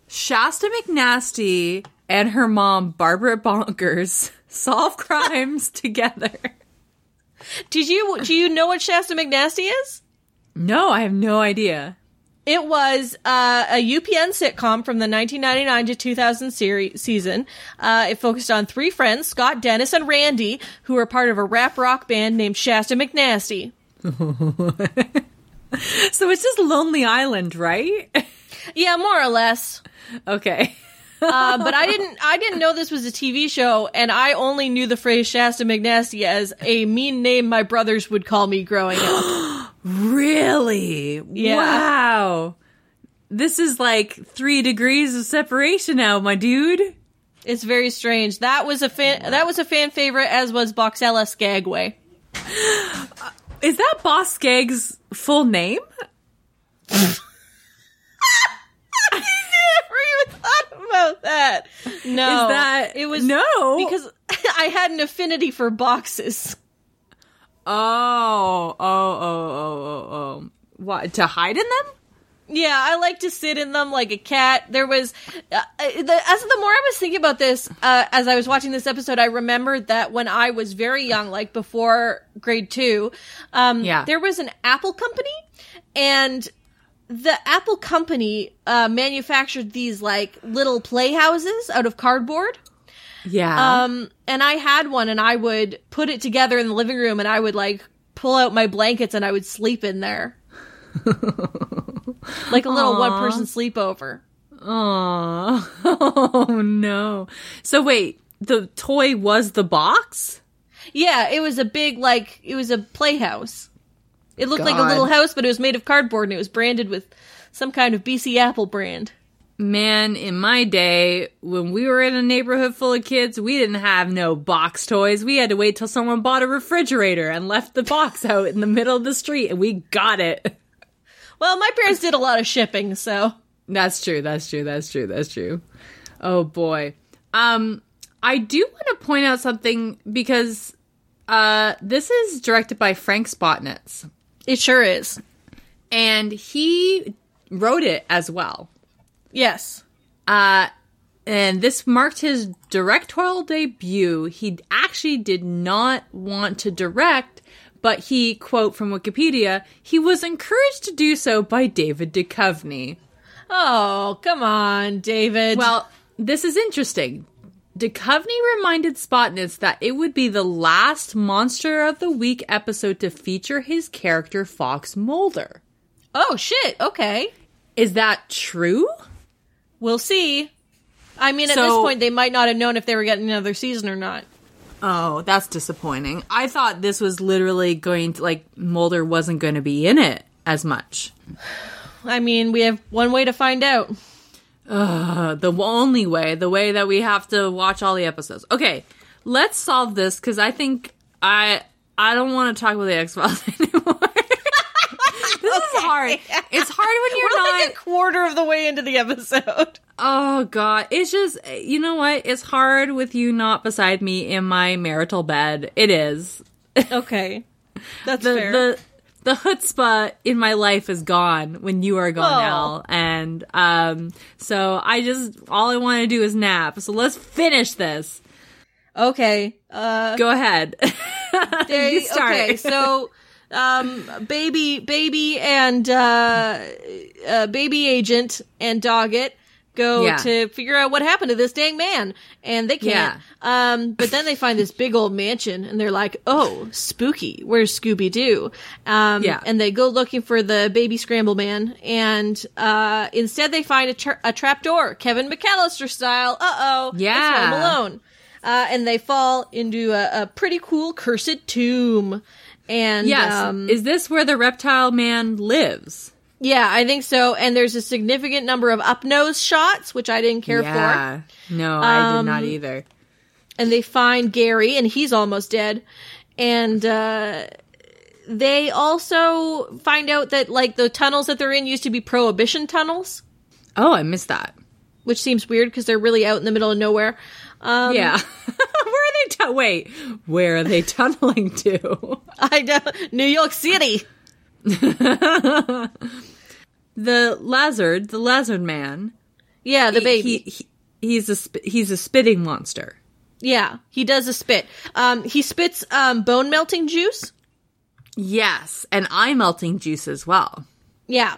[0.07, 6.31] Shasta McNasty and her mom, Barbara Bonkers, solve crimes together.
[7.69, 10.01] Did you, do you know what Shasta McNasty is?
[10.55, 11.97] No, I have no idea.
[12.45, 17.45] It was uh, a UPN sitcom from the 1999 to 2000 series season.
[17.79, 21.43] Uh, it focused on three friends, Scott, Dennis, and Randy, who were part of a
[21.43, 23.71] rap rock band named Shasta McNasty.
[26.11, 28.09] So it's just Lonely Island, right?
[28.75, 29.81] Yeah, more or less.
[30.25, 30.75] okay.
[31.23, 34.69] Uh, but I didn't I didn't know this was a TV show, and I only
[34.69, 38.99] knew the phrase Shasta McNasty as a mean name my brothers would call me growing
[39.01, 39.59] up.
[39.83, 41.21] Really?
[41.33, 41.57] Yeah.
[41.57, 42.55] Wow.
[43.29, 46.95] This is like three degrees of separation now, my dude.
[47.45, 48.39] It's very strange.
[48.39, 51.97] That was a fan that was a fan favorite, as was Boxella Skagway.
[53.61, 55.79] Is that Boss Skag's full name?
[56.91, 57.09] Never
[59.11, 61.67] even thought about that.
[62.05, 64.09] No, Is that it was no because
[64.57, 66.55] I had an affinity for boxes.
[67.65, 71.93] oh oh oh oh oh oh what to hide in them?
[72.49, 74.65] Yeah, I like to sit in them like a cat.
[74.69, 75.13] There was,
[75.51, 78.71] uh, the, as the more I was thinking about this, uh, as I was watching
[78.71, 83.13] this episode, I remembered that when I was very young, like before grade two,
[83.53, 84.03] um, Yeah.
[84.03, 85.29] there was an Apple company,
[85.95, 86.47] and
[87.07, 92.57] the Apple company uh, manufactured these like little playhouses out of cardboard.
[93.25, 93.83] Yeah.
[93.83, 97.19] Um, and I had one, and I would put it together in the living room,
[97.19, 97.83] and I would like
[98.15, 100.37] pull out my blankets, and I would sleep in there,
[102.51, 104.21] like a little one person sleepover.
[104.61, 105.71] Aw.
[105.85, 107.27] oh no.
[107.63, 110.41] So wait, the toy was the box?
[110.91, 113.69] Yeah, it was a big like it was a playhouse.
[114.37, 116.49] It looked like a little house, but it was made of cardboard, and it was
[116.49, 117.13] branded with
[117.51, 119.11] some kind of BC Apple brand.
[119.59, 123.75] Man, in my day, when we were in a neighborhood full of kids, we didn't
[123.75, 125.23] have no box toys.
[125.23, 128.59] We had to wait till someone bought a refrigerator and left the box out in
[128.61, 130.57] the middle of the street and we got it.
[131.39, 133.33] Well, my parents did a lot of shipping, so
[133.67, 134.21] That's true.
[134.21, 134.63] That's true.
[134.63, 135.07] That's true.
[135.07, 135.61] That's true.
[136.21, 136.93] Oh boy.
[137.33, 137.81] Um,
[138.21, 140.73] I do want to point out something because
[141.27, 144.09] uh, this is directed by Frank Spotnitz,
[144.47, 145.21] it sure is.
[145.91, 147.13] and he
[147.49, 148.69] wrote it as well.
[149.31, 149.83] Yes.
[150.27, 150.67] Uh,
[151.25, 154.25] and this marked his directorial debut.
[154.25, 157.41] He actually did not want to direct,
[157.81, 162.97] but he, quote from Wikipedia, he was encouraged to do so by David Duchovny.
[163.49, 165.57] Oh, come on, David.
[165.57, 167.25] Well, this is interesting.
[167.77, 173.09] Duchovny reminded Spotnitz that it would be the last Monster of the Week episode to
[173.09, 175.61] feature his character Fox Mulder.
[176.13, 176.75] oh shit.
[176.79, 177.33] Okay,
[177.75, 178.87] Is that true?
[179.79, 180.51] we'll see.
[181.17, 183.25] I mean, at So- this point, they might not have known if they were getting
[183.29, 184.23] another season or not.
[184.83, 186.23] Oh, that's disappointing.
[186.29, 190.23] I thought this was literally going to, like, Mulder wasn't going to be in it
[190.45, 191.11] as much.
[192.03, 193.91] I mean, we have one way to find out.
[194.67, 198.45] Uh, the only way, the way that we have to watch all the episodes.
[198.51, 198.83] Okay,
[199.25, 201.61] let's solve this because I think I
[201.97, 203.99] I don't want to talk about the X Files anymore.
[205.41, 206.11] this is hard.
[206.51, 207.59] It's hard when you're We're not.
[207.65, 209.79] like a quarter of the way into the episode.
[209.99, 212.25] oh God, it's just you know what?
[212.25, 215.71] It's hard with you not beside me in my marital bed.
[215.75, 216.41] It is.
[216.91, 217.43] Okay,
[218.05, 218.51] that's the fair.
[218.51, 218.79] the
[219.23, 222.47] the chutzpah in my life is gone when you are gone, Aw.
[222.47, 222.85] Al.
[222.89, 226.79] And um, so I just all I want to do is nap.
[226.79, 228.21] So let's finish this.
[228.95, 230.75] okay, uh, Go ahead.
[231.67, 232.33] they, you start.
[232.33, 233.09] okay, so
[233.51, 236.59] um, baby, baby, and uh,
[237.27, 239.31] uh, baby agent and Doggett
[239.75, 240.17] go Yeah.
[240.17, 243.19] to figure out what happened to this dang man, and they can't.
[243.41, 247.41] Um, but then they find this big old mansion, and they're like, "Oh, spooky!
[247.45, 248.51] Where's Scooby Doo?"
[248.85, 249.39] Um, Yeah.
[249.45, 253.93] and they go looking for the baby scramble man, and uh, instead they find a,
[253.93, 256.37] tra- a trap door, Kevin McAllister style.
[256.39, 257.49] Uh oh, Yeah.
[257.51, 258.01] Home Alone.
[258.43, 262.21] Uh, and they fall into a, a pretty cool cursed tomb.
[262.69, 263.33] And yes.
[263.33, 266.12] um, is this where the reptile man lives?
[266.43, 267.33] Yeah, I think so.
[267.35, 270.67] And there's a significant number of up nose shots, which I didn't care for.
[270.69, 271.21] yeah.
[271.49, 272.85] No, I did Um, not either.
[273.57, 275.83] And they find Gary, and he's almost dead.
[276.37, 277.45] And uh,
[278.27, 282.67] they also find out that like the tunnels that they're in used to be prohibition
[282.67, 283.21] tunnels,
[283.77, 284.55] Oh, I missed that.
[285.03, 287.17] which seems weird because they're really out in the middle of nowhere.
[287.61, 288.17] Um, yeah.
[288.45, 289.29] where are they?
[289.45, 289.89] Tu- Wait,
[290.25, 292.19] where are they tunneling to?
[292.39, 292.79] I know
[293.11, 294.01] New York City.
[296.95, 299.13] the Lazard, the Lazard man.
[299.63, 300.39] Yeah, the baby.
[300.39, 300.67] He, he,
[301.01, 302.97] he's a sp- he's a spitting monster.
[303.39, 304.65] Yeah, he does a spit.
[304.95, 307.33] Um, he spits um, bone melting juice.
[308.15, 310.65] Yes, and eye melting juice as well.
[311.07, 311.37] Yeah,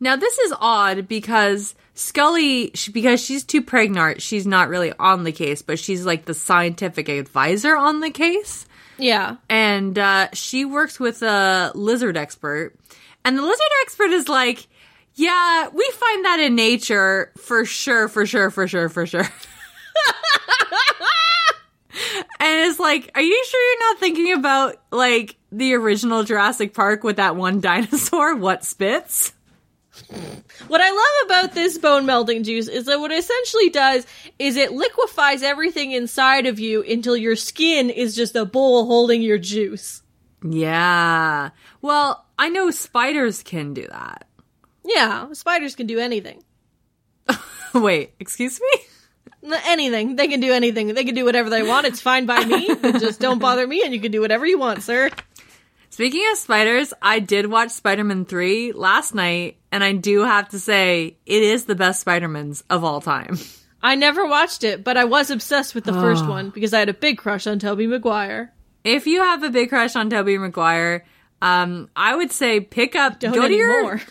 [0.00, 5.24] Now this is odd because Scully, she, because she's too pregnant, she's not really on
[5.24, 8.66] the case, but she's like the scientific advisor on the case,
[8.98, 12.74] yeah, and uh, she works with a lizard expert.
[13.24, 14.66] And the lizard expert is like,
[15.14, 19.20] yeah, we find that in nature for sure, for sure, for sure, for sure.
[19.20, 19.28] and
[22.40, 27.16] it's like, are you sure you're not thinking about like the original Jurassic Park with
[27.16, 29.32] that one dinosaur, what spits?
[30.68, 34.06] What I love about this bone melting juice is that what it essentially does
[34.38, 39.20] is it liquefies everything inside of you until your skin is just a bowl holding
[39.20, 40.02] your juice.
[40.42, 41.50] Yeah.
[41.82, 44.26] Well, I know spiders can do that.
[44.84, 46.42] Yeah, spiders can do anything.
[47.74, 49.52] Wait, excuse me?
[49.64, 50.16] Anything.
[50.16, 50.88] They can do anything.
[50.94, 51.86] They can do whatever they want.
[51.86, 52.68] It's fine by me.
[52.98, 55.10] just don't bother me and you can do whatever you want, sir.
[55.90, 60.48] Speaking of spiders, I did watch Spider Man 3 last night, and I do have
[60.50, 63.38] to say, it is the best Spider Man's of all time.
[63.82, 66.90] I never watched it, but I was obsessed with the first one because I had
[66.90, 68.52] a big crush on Tobey Maguire.
[68.84, 71.04] If you have a big crush on Tobey Maguire,
[71.40, 74.02] um, I would say pick up, Don't go to your, anymore.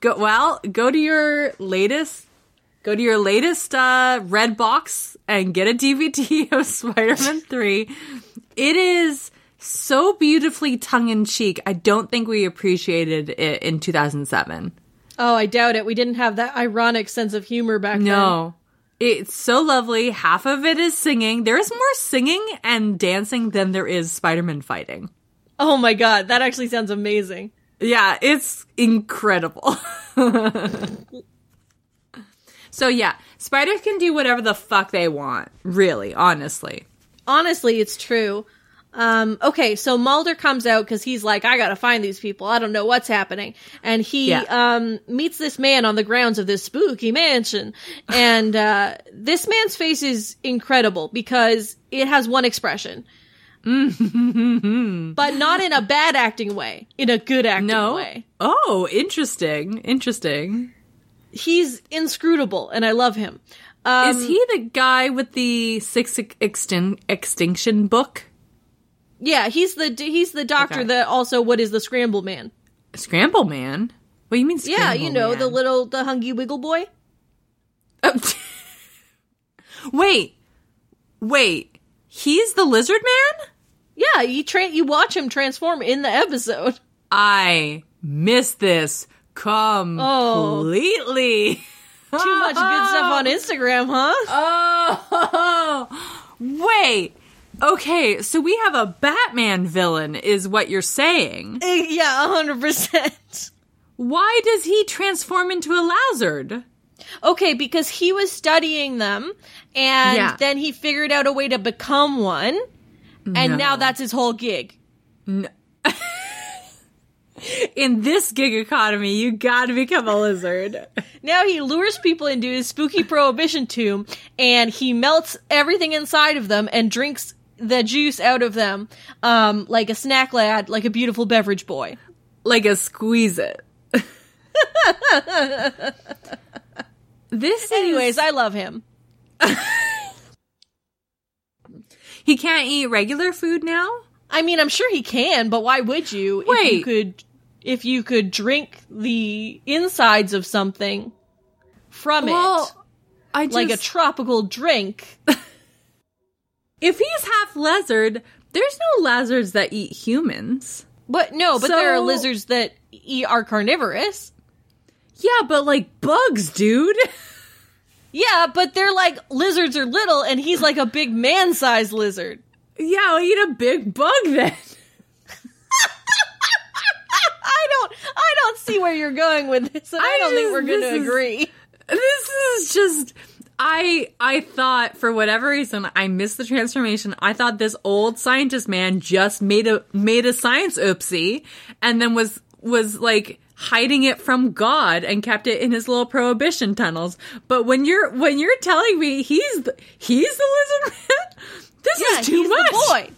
[0.00, 2.26] Go, well, go to your latest,
[2.82, 7.88] go to your latest, uh, red box and get a DVD of Spider Man 3.
[8.56, 11.60] It is so beautifully tongue in cheek.
[11.66, 14.72] I don't think we appreciated it in 2007.
[15.18, 15.84] Oh, I doubt it.
[15.84, 18.04] We didn't have that ironic sense of humor back then.
[18.04, 18.54] No.
[19.00, 20.10] It's so lovely.
[20.10, 21.44] Half of it is singing.
[21.44, 25.10] There is more singing and dancing than there is Spider-Man fighting.
[25.58, 27.50] Oh my god, that actually sounds amazing.
[27.80, 29.76] Yeah, it's incredible.
[32.70, 35.48] so yeah, spiders can do whatever the fuck they want.
[35.62, 36.84] Really, honestly.
[37.26, 38.46] Honestly, it's true.
[38.94, 42.46] Um, okay, so Mulder comes out because he's like, I gotta find these people.
[42.46, 43.54] I don't know what's happening.
[43.82, 44.44] And he, Yeah.
[44.48, 47.74] um, meets this man on the grounds of this spooky mansion.
[48.08, 53.04] And, uh, this man's face is incredible because it has one expression.
[55.14, 57.94] but not in a bad acting way, in a good acting No.
[57.96, 58.26] way.
[58.40, 59.78] Oh, interesting.
[59.78, 60.72] Interesting.
[61.30, 63.40] He's inscrutable and I love him.
[63.84, 68.24] Um, is he the guy with the six extin- extinction book?
[69.20, 70.84] yeah, he's the, he's the doctor Okay.
[70.88, 72.52] that also, what is the scramble man?
[72.94, 73.92] Scramble Man?
[74.28, 74.58] What do you mean?
[74.62, 76.84] Yeah, you know, the little, the hungy wiggle boy.
[79.92, 80.36] wait,
[81.20, 81.77] wait.
[82.08, 83.48] He's the lizard man?
[83.96, 86.78] Yeah, you train you watch him transform in the episode.
[87.10, 91.56] I missed this completely.
[92.10, 94.14] Too much good stuff on Instagram, huh?
[94.28, 95.88] Oh,
[96.40, 97.14] wait.
[97.62, 101.58] Okay, so we have a Batman villain, is what you're saying.
[101.60, 103.50] Eh, yeah, hundred percent.
[103.96, 106.62] Why does he transform into a lizard?
[107.22, 109.32] Okay, because he was studying them,
[109.74, 110.36] and Yeah.
[110.38, 112.58] then he figured out a way to become one,
[113.26, 113.56] and No.
[113.56, 114.74] now that's his whole gig.
[117.76, 120.86] In this gig economy, you gotta become a lizard.
[121.22, 124.06] Now he lures people into his spooky prohibition tomb,
[124.38, 128.88] and he melts everything inside of them and drinks the juice out of them,
[129.22, 131.96] um, like a snack lad, like a beautiful beverage boy.
[132.44, 133.60] like a squeeze it.
[137.30, 138.82] this is Anyways, I love him.
[142.24, 143.88] he can't eat regular food now.
[144.30, 146.40] I mean, I'm sure he can, but why would you?
[146.42, 146.84] If you Wait.
[146.84, 147.24] could,
[147.62, 151.12] if you could drink the insides of something
[151.88, 152.72] from Well, it,
[153.34, 155.18] I just like a tropical drink.
[156.80, 160.84] if he's half lizard, there's no lizards that eat humans.
[161.08, 164.32] But no, but there are lizards that eat are carnivorous.
[165.18, 166.96] Yeah, but like bugs, dude.
[168.10, 172.42] Yeah, but they're like lizards are little, and he's like a big man-sized lizard.
[172.78, 174.54] yeah, I'll eat a big bug then.
[177.44, 180.52] I don't, I don't see where you're going with this, and I, I don't think
[180.52, 181.50] we're gonna is- agree.
[181.86, 182.28] This
[182.60, 183.14] is just
[183.58, 187.14] I I thought for whatever reason I missed the transformation.
[187.18, 191.44] I thought this old scientist man just made a made a science oopsie
[191.82, 196.06] and then was was like hiding it from God and kept it in his little
[196.06, 197.18] prohibition tunnels.
[197.48, 200.46] But when you're when you're telling me he's the, he's the
[200.84, 201.46] lizard man,
[201.82, 202.70] this Yeah, is too he's much.
[202.70, 203.10] the boy.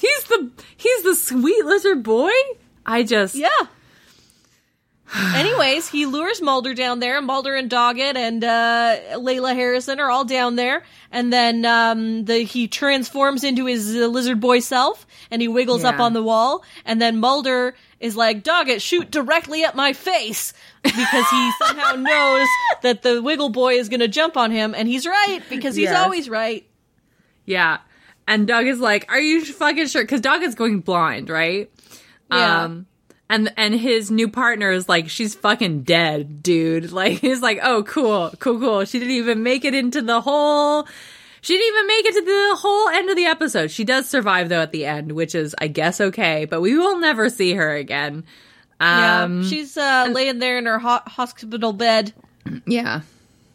[0.00, 2.32] He's the he's the sweet lizard boy.
[2.84, 3.48] I just Yeah.
[5.34, 10.08] Anyways, he lures Mulder down there, and Mulder and Doggett and uh, Leyla Harrison are
[10.10, 10.84] all down there.
[11.10, 15.82] And then um, the he transforms into his uh, lizard boy self, and he wiggles
[15.84, 16.64] up on the wall.
[16.84, 20.52] And then Mulder is like, "Doggett, shoot directly at my face,"
[20.84, 22.46] because he somehow knows
[22.82, 25.84] that the Wiggle Boy is going to jump on him, and he's right because he's
[25.90, 25.96] Yes.
[26.04, 26.64] always right.
[27.46, 27.78] Yeah.
[28.28, 30.02] And Doug is like, Are you fucking sure?
[30.04, 31.68] Because Doggett's going blind, right?
[32.30, 32.62] Yeah.
[32.64, 32.86] Um,
[33.30, 36.90] And and his new partner is like, she's fucking dead, dude.
[37.00, 38.84] Like he's like, oh, cool, cool, cool.
[38.84, 40.86] She didn't even make it into the whole.
[41.40, 43.70] She didn't even make it to the whole end of the episode.
[43.70, 46.44] She does survive though at the end, which is, I guess, okay.
[46.44, 48.24] But we will never see her again.
[48.80, 52.12] Um, yeah, she's uh, laying there in her ho- hospital bed,
[52.66, 53.02] yeah.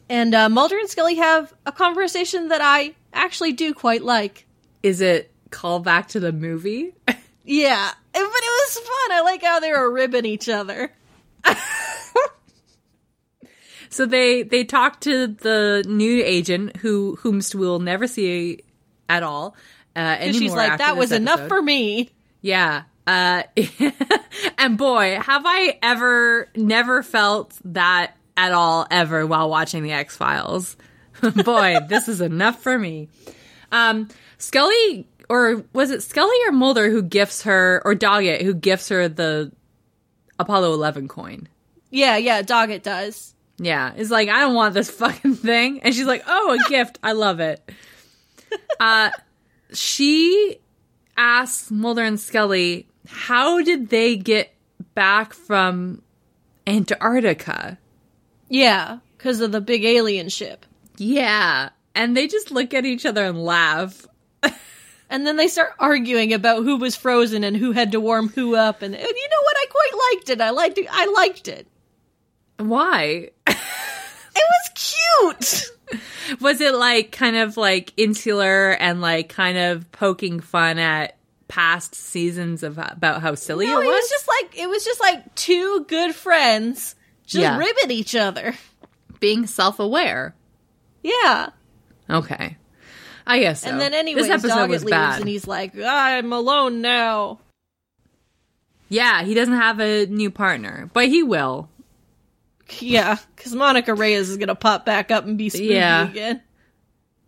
[0.08, 4.46] and uh, Mulder and Scully have a conversation that I actually do quite like.
[4.84, 6.94] Is it call back to the movie?
[7.46, 9.12] Yeah, but it was fun.
[9.12, 10.92] I like how they were ribbing each other.
[13.96, 18.60] So they they talk to the new agent who whomst we'll never see
[19.08, 19.56] at all.
[19.96, 22.10] Uh, anymore she's like, "That was enough for me."
[22.42, 22.84] Yeah.
[23.08, 23.44] Uh,
[24.58, 30.18] and boy, have I ever never felt that at all ever while watching the X
[30.18, 30.76] Files.
[31.46, 33.08] boy, this is enough for me.
[33.72, 38.90] Um, Scully, or was it Scully or Mulder who gifts her, or Doggett who gifts
[38.90, 39.52] her the
[40.40, 41.48] Apollo 11 coin?
[41.90, 43.34] Yeah, yeah, Doggett does.
[43.58, 47.00] Yeah, it's like I don't want this fucking thing, and she's like, "Oh, a gift!
[47.04, 47.62] I love it."
[48.80, 49.10] Uh,
[49.74, 50.60] she
[51.18, 54.54] asks Mulder and Scully, "How did they get
[54.94, 56.02] back from
[56.68, 57.78] Antarctica?"
[58.50, 60.66] Yeah, because of the big alien ship.
[60.98, 64.06] Yeah, and they just look at each other and laugh.
[65.10, 68.56] And then they start arguing about who was frozen and who had to warm who
[68.56, 68.82] up.
[68.82, 69.56] And, and you know what?
[69.58, 70.42] I quite liked it.
[70.42, 70.88] I liked it.
[70.90, 71.68] I liked it.
[72.58, 73.30] Why?
[73.48, 76.02] It was cute.
[76.42, 81.16] Was it like kind of like insular and like kind of poking fun at
[81.48, 83.96] past seasons of about how silly No, it it was?
[83.96, 86.96] was just like it was just like two good friends
[87.26, 87.58] just Yeah.
[87.58, 88.56] ribbing each other.
[89.20, 90.36] being self-aware.
[91.04, 91.50] Yeah.
[92.10, 92.58] Okay.
[93.28, 93.70] I guess so.
[93.70, 95.20] And then anyways, this episode Doggett was leaves bad.
[95.22, 97.40] and he's like, I'm alone now.
[98.90, 101.70] yeah, he doesn't have a new partner, but he will.
[102.80, 106.10] Yeah, because Monica Reyes is gonna pop back up and be spooky Yeah.
[106.10, 106.42] again.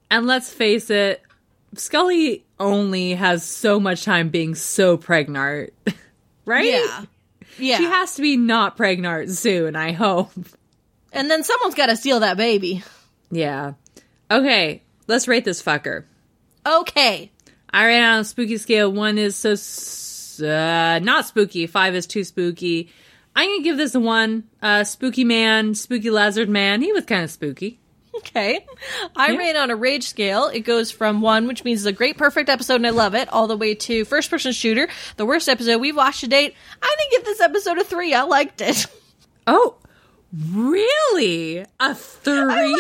[0.09, 1.21] And let's face it,
[1.75, 5.73] Scully only has so much time being so pregnant,
[6.45, 6.65] right?
[6.65, 7.05] Yeah.
[7.59, 7.77] Yeah.
[7.77, 10.31] She has to be not pregnant soon, I hope.
[11.11, 12.83] and then someone's gotta steal that baby.
[13.31, 13.73] Yeah.
[14.31, 16.03] Okay, let's rate this fucker.
[16.65, 17.31] Okay.
[17.71, 18.91] I rate on a spooky scale.
[18.91, 19.53] One is so
[20.45, 21.67] uh, not spooky.
[21.67, 22.89] Five is too spooky.
[23.35, 24.43] I'm gonna give this a one.
[24.61, 26.81] Uh, spooky man, spooky lizard man.
[26.81, 27.79] He was kind of spooky.
[28.17, 28.65] Okay.
[29.15, 29.37] I Yeah.
[29.37, 30.47] rate on a rage scale.
[30.47, 33.29] It goes from one, which means it's a great, perfect episode and I love it,
[33.31, 34.87] all the way to first person shooter,
[35.17, 36.55] the worst episode we've watched to date.
[36.81, 38.15] I didn't give this episode a three.
[38.15, 38.87] I liked it.
[39.45, 39.75] Oh,
[40.51, 41.63] really?
[41.79, 42.33] A three?
[42.35, 42.73] I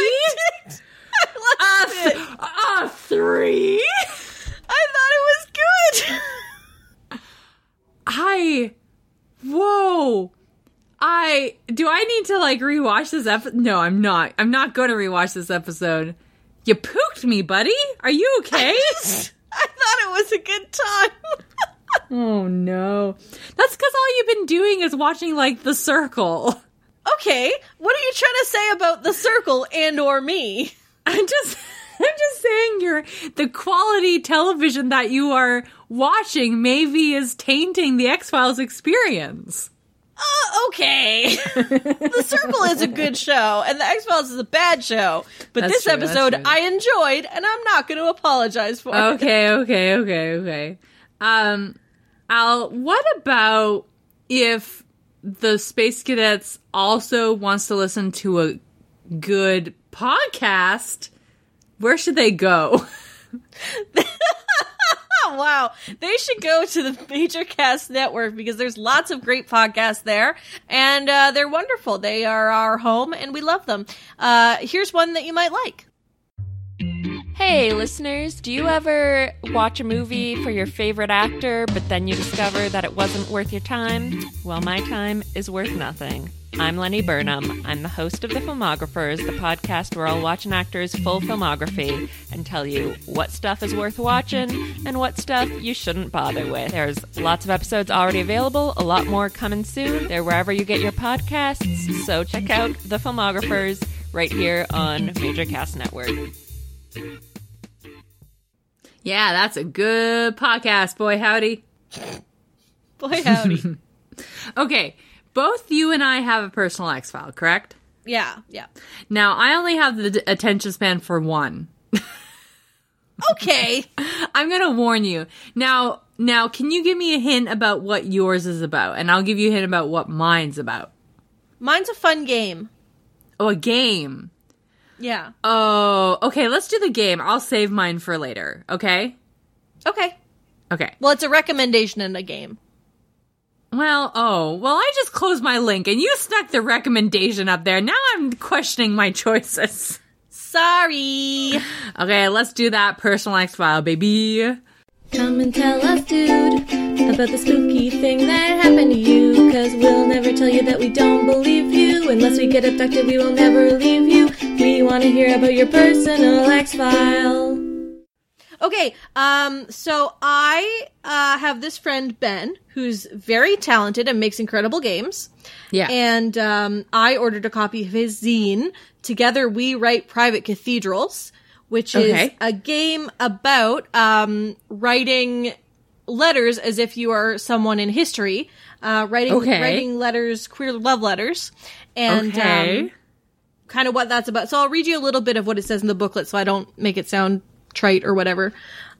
[1.59, 2.13] liked A, it.
[2.13, 2.37] th-
[2.81, 3.83] a three?
[4.69, 5.47] I thought it was
[7.11, 7.19] good.
[8.05, 8.71] I.
[9.43, 10.31] Whoa.
[10.99, 13.55] I do I need to like rewatch this episode?
[13.55, 14.33] No, I'm not.
[14.37, 16.15] I'm not going to rewatch this episode.
[16.65, 17.75] You pooked me, buddy.
[18.01, 18.75] Are you okay?
[19.53, 21.35] I thought it was a good time.
[22.11, 23.15] oh no.
[23.55, 26.61] That's because all you've been doing is watching like The Circle.
[27.13, 30.71] okay, what are you trying to say about the circle and or me?
[31.05, 31.57] I'm just.
[32.01, 33.03] I'm just saying your
[33.35, 39.69] the quality television that you are watching maybe is tainting the X-Files experience.
[40.17, 41.35] Uh, okay.
[41.55, 45.25] the Circle is a good show, and The X Files is a bad show.
[45.53, 46.41] But That's this true, episode.
[46.43, 48.99] I enjoyed, and I'm not going to apologize for it.
[48.99, 50.77] okay, okay, okay, okay.
[51.21, 51.75] Um,
[52.29, 53.85] Al, what about
[54.27, 54.83] if
[55.23, 58.59] the Space Cadets also wants to listen to a
[59.19, 61.09] good podcast?
[61.79, 62.85] Where should they go?
[65.37, 65.71] Wow.
[65.99, 70.37] They should go to the Major Cast Network because there's lots of great podcasts there,
[70.69, 71.97] and uh, they're wonderful.
[71.97, 73.85] They are our home, and we love them.
[74.17, 75.85] Uh, here's one that you might like.
[77.35, 82.15] Hey, listeners, do you ever watch a movie for your favorite actor, but then you
[82.15, 84.19] discover that it wasn't worth your time?
[84.43, 86.31] Well, my time is worth nothing.
[86.55, 87.63] I'm Lenny Burnham.
[87.65, 92.09] I'm the host of The Filmographers, the podcast where I'll watch an actor's full filmography
[92.31, 94.49] and tell you what stuff is worth watching
[94.85, 96.71] and what stuff you shouldn't bother with.
[96.71, 100.07] There's lots of episodes already available, a lot more coming soon.
[100.07, 105.45] They're wherever you get your podcasts, so check out The Filmographers right here on Major
[105.45, 106.09] Cast Network.
[109.03, 111.63] Yeah, that's a good podcast, boy howdy.
[112.97, 113.77] Boy, howdy.
[114.57, 114.95] Okay,
[115.37, 117.75] both you and I have a personal X file, correct?
[118.05, 118.65] yeah, yeah.
[119.07, 121.67] Now, I only have the d- attention span for one.
[123.31, 123.83] Okay.
[124.35, 125.25] I'm gonna warn you.
[125.55, 129.23] Now, now, can you give me a hint about what yours is about, and I'll
[129.23, 130.91] give you a hint about what mine's about.
[131.59, 132.69] Mine's a fun game.
[133.39, 134.29] Oh, a game.
[134.99, 135.31] Yeah.
[135.43, 136.47] Oh, okay.
[136.47, 137.19] Let's do the game.
[137.19, 138.63] I'll save mine for later.
[138.69, 139.15] Okay.
[139.85, 140.15] Okay.
[140.71, 140.93] Okay.
[140.99, 142.59] Well, it's a recommendation in a game.
[143.71, 147.81] Well, oh, well, I just closed my link and you stuck the recommendation up there.
[147.81, 149.99] Now I'm questioning my choices.
[150.29, 151.53] Sorry.
[151.99, 154.57] Okay, let's do that personal X file, baby.
[155.11, 156.63] Come and tell us, dude,
[157.13, 159.51] about the spooky thing that happened to you.
[159.51, 162.09] Cause we'll never tell you that we don't believe you.
[162.09, 164.29] Unless we get abducted, we will never leave you.
[164.57, 167.46] We want to hear about your personal X file.
[168.61, 174.79] Okay, um, so I uh, have this friend Ben who's very talented and makes incredible
[174.79, 175.29] games.
[175.71, 175.87] Yeah.
[175.89, 178.71] And um, I ordered a copy of his zine.
[179.03, 181.31] Together, we write private cathedrals,
[181.69, 185.53] which is a game about um, writing
[186.07, 188.49] letters as if you are someone in history,
[188.81, 189.61] uh, writing Okay.
[189.61, 191.51] writing letters, queer love letters,
[191.95, 192.79] and okay.
[192.81, 192.91] um,
[193.67, 194.49] kind of what that's about.
[194.49, 196.37] So I'll read you a little bit of what it says in the booklet so
[196.37, 197.41] I don't make it sound
[197.77, 198.51] trite or whatever.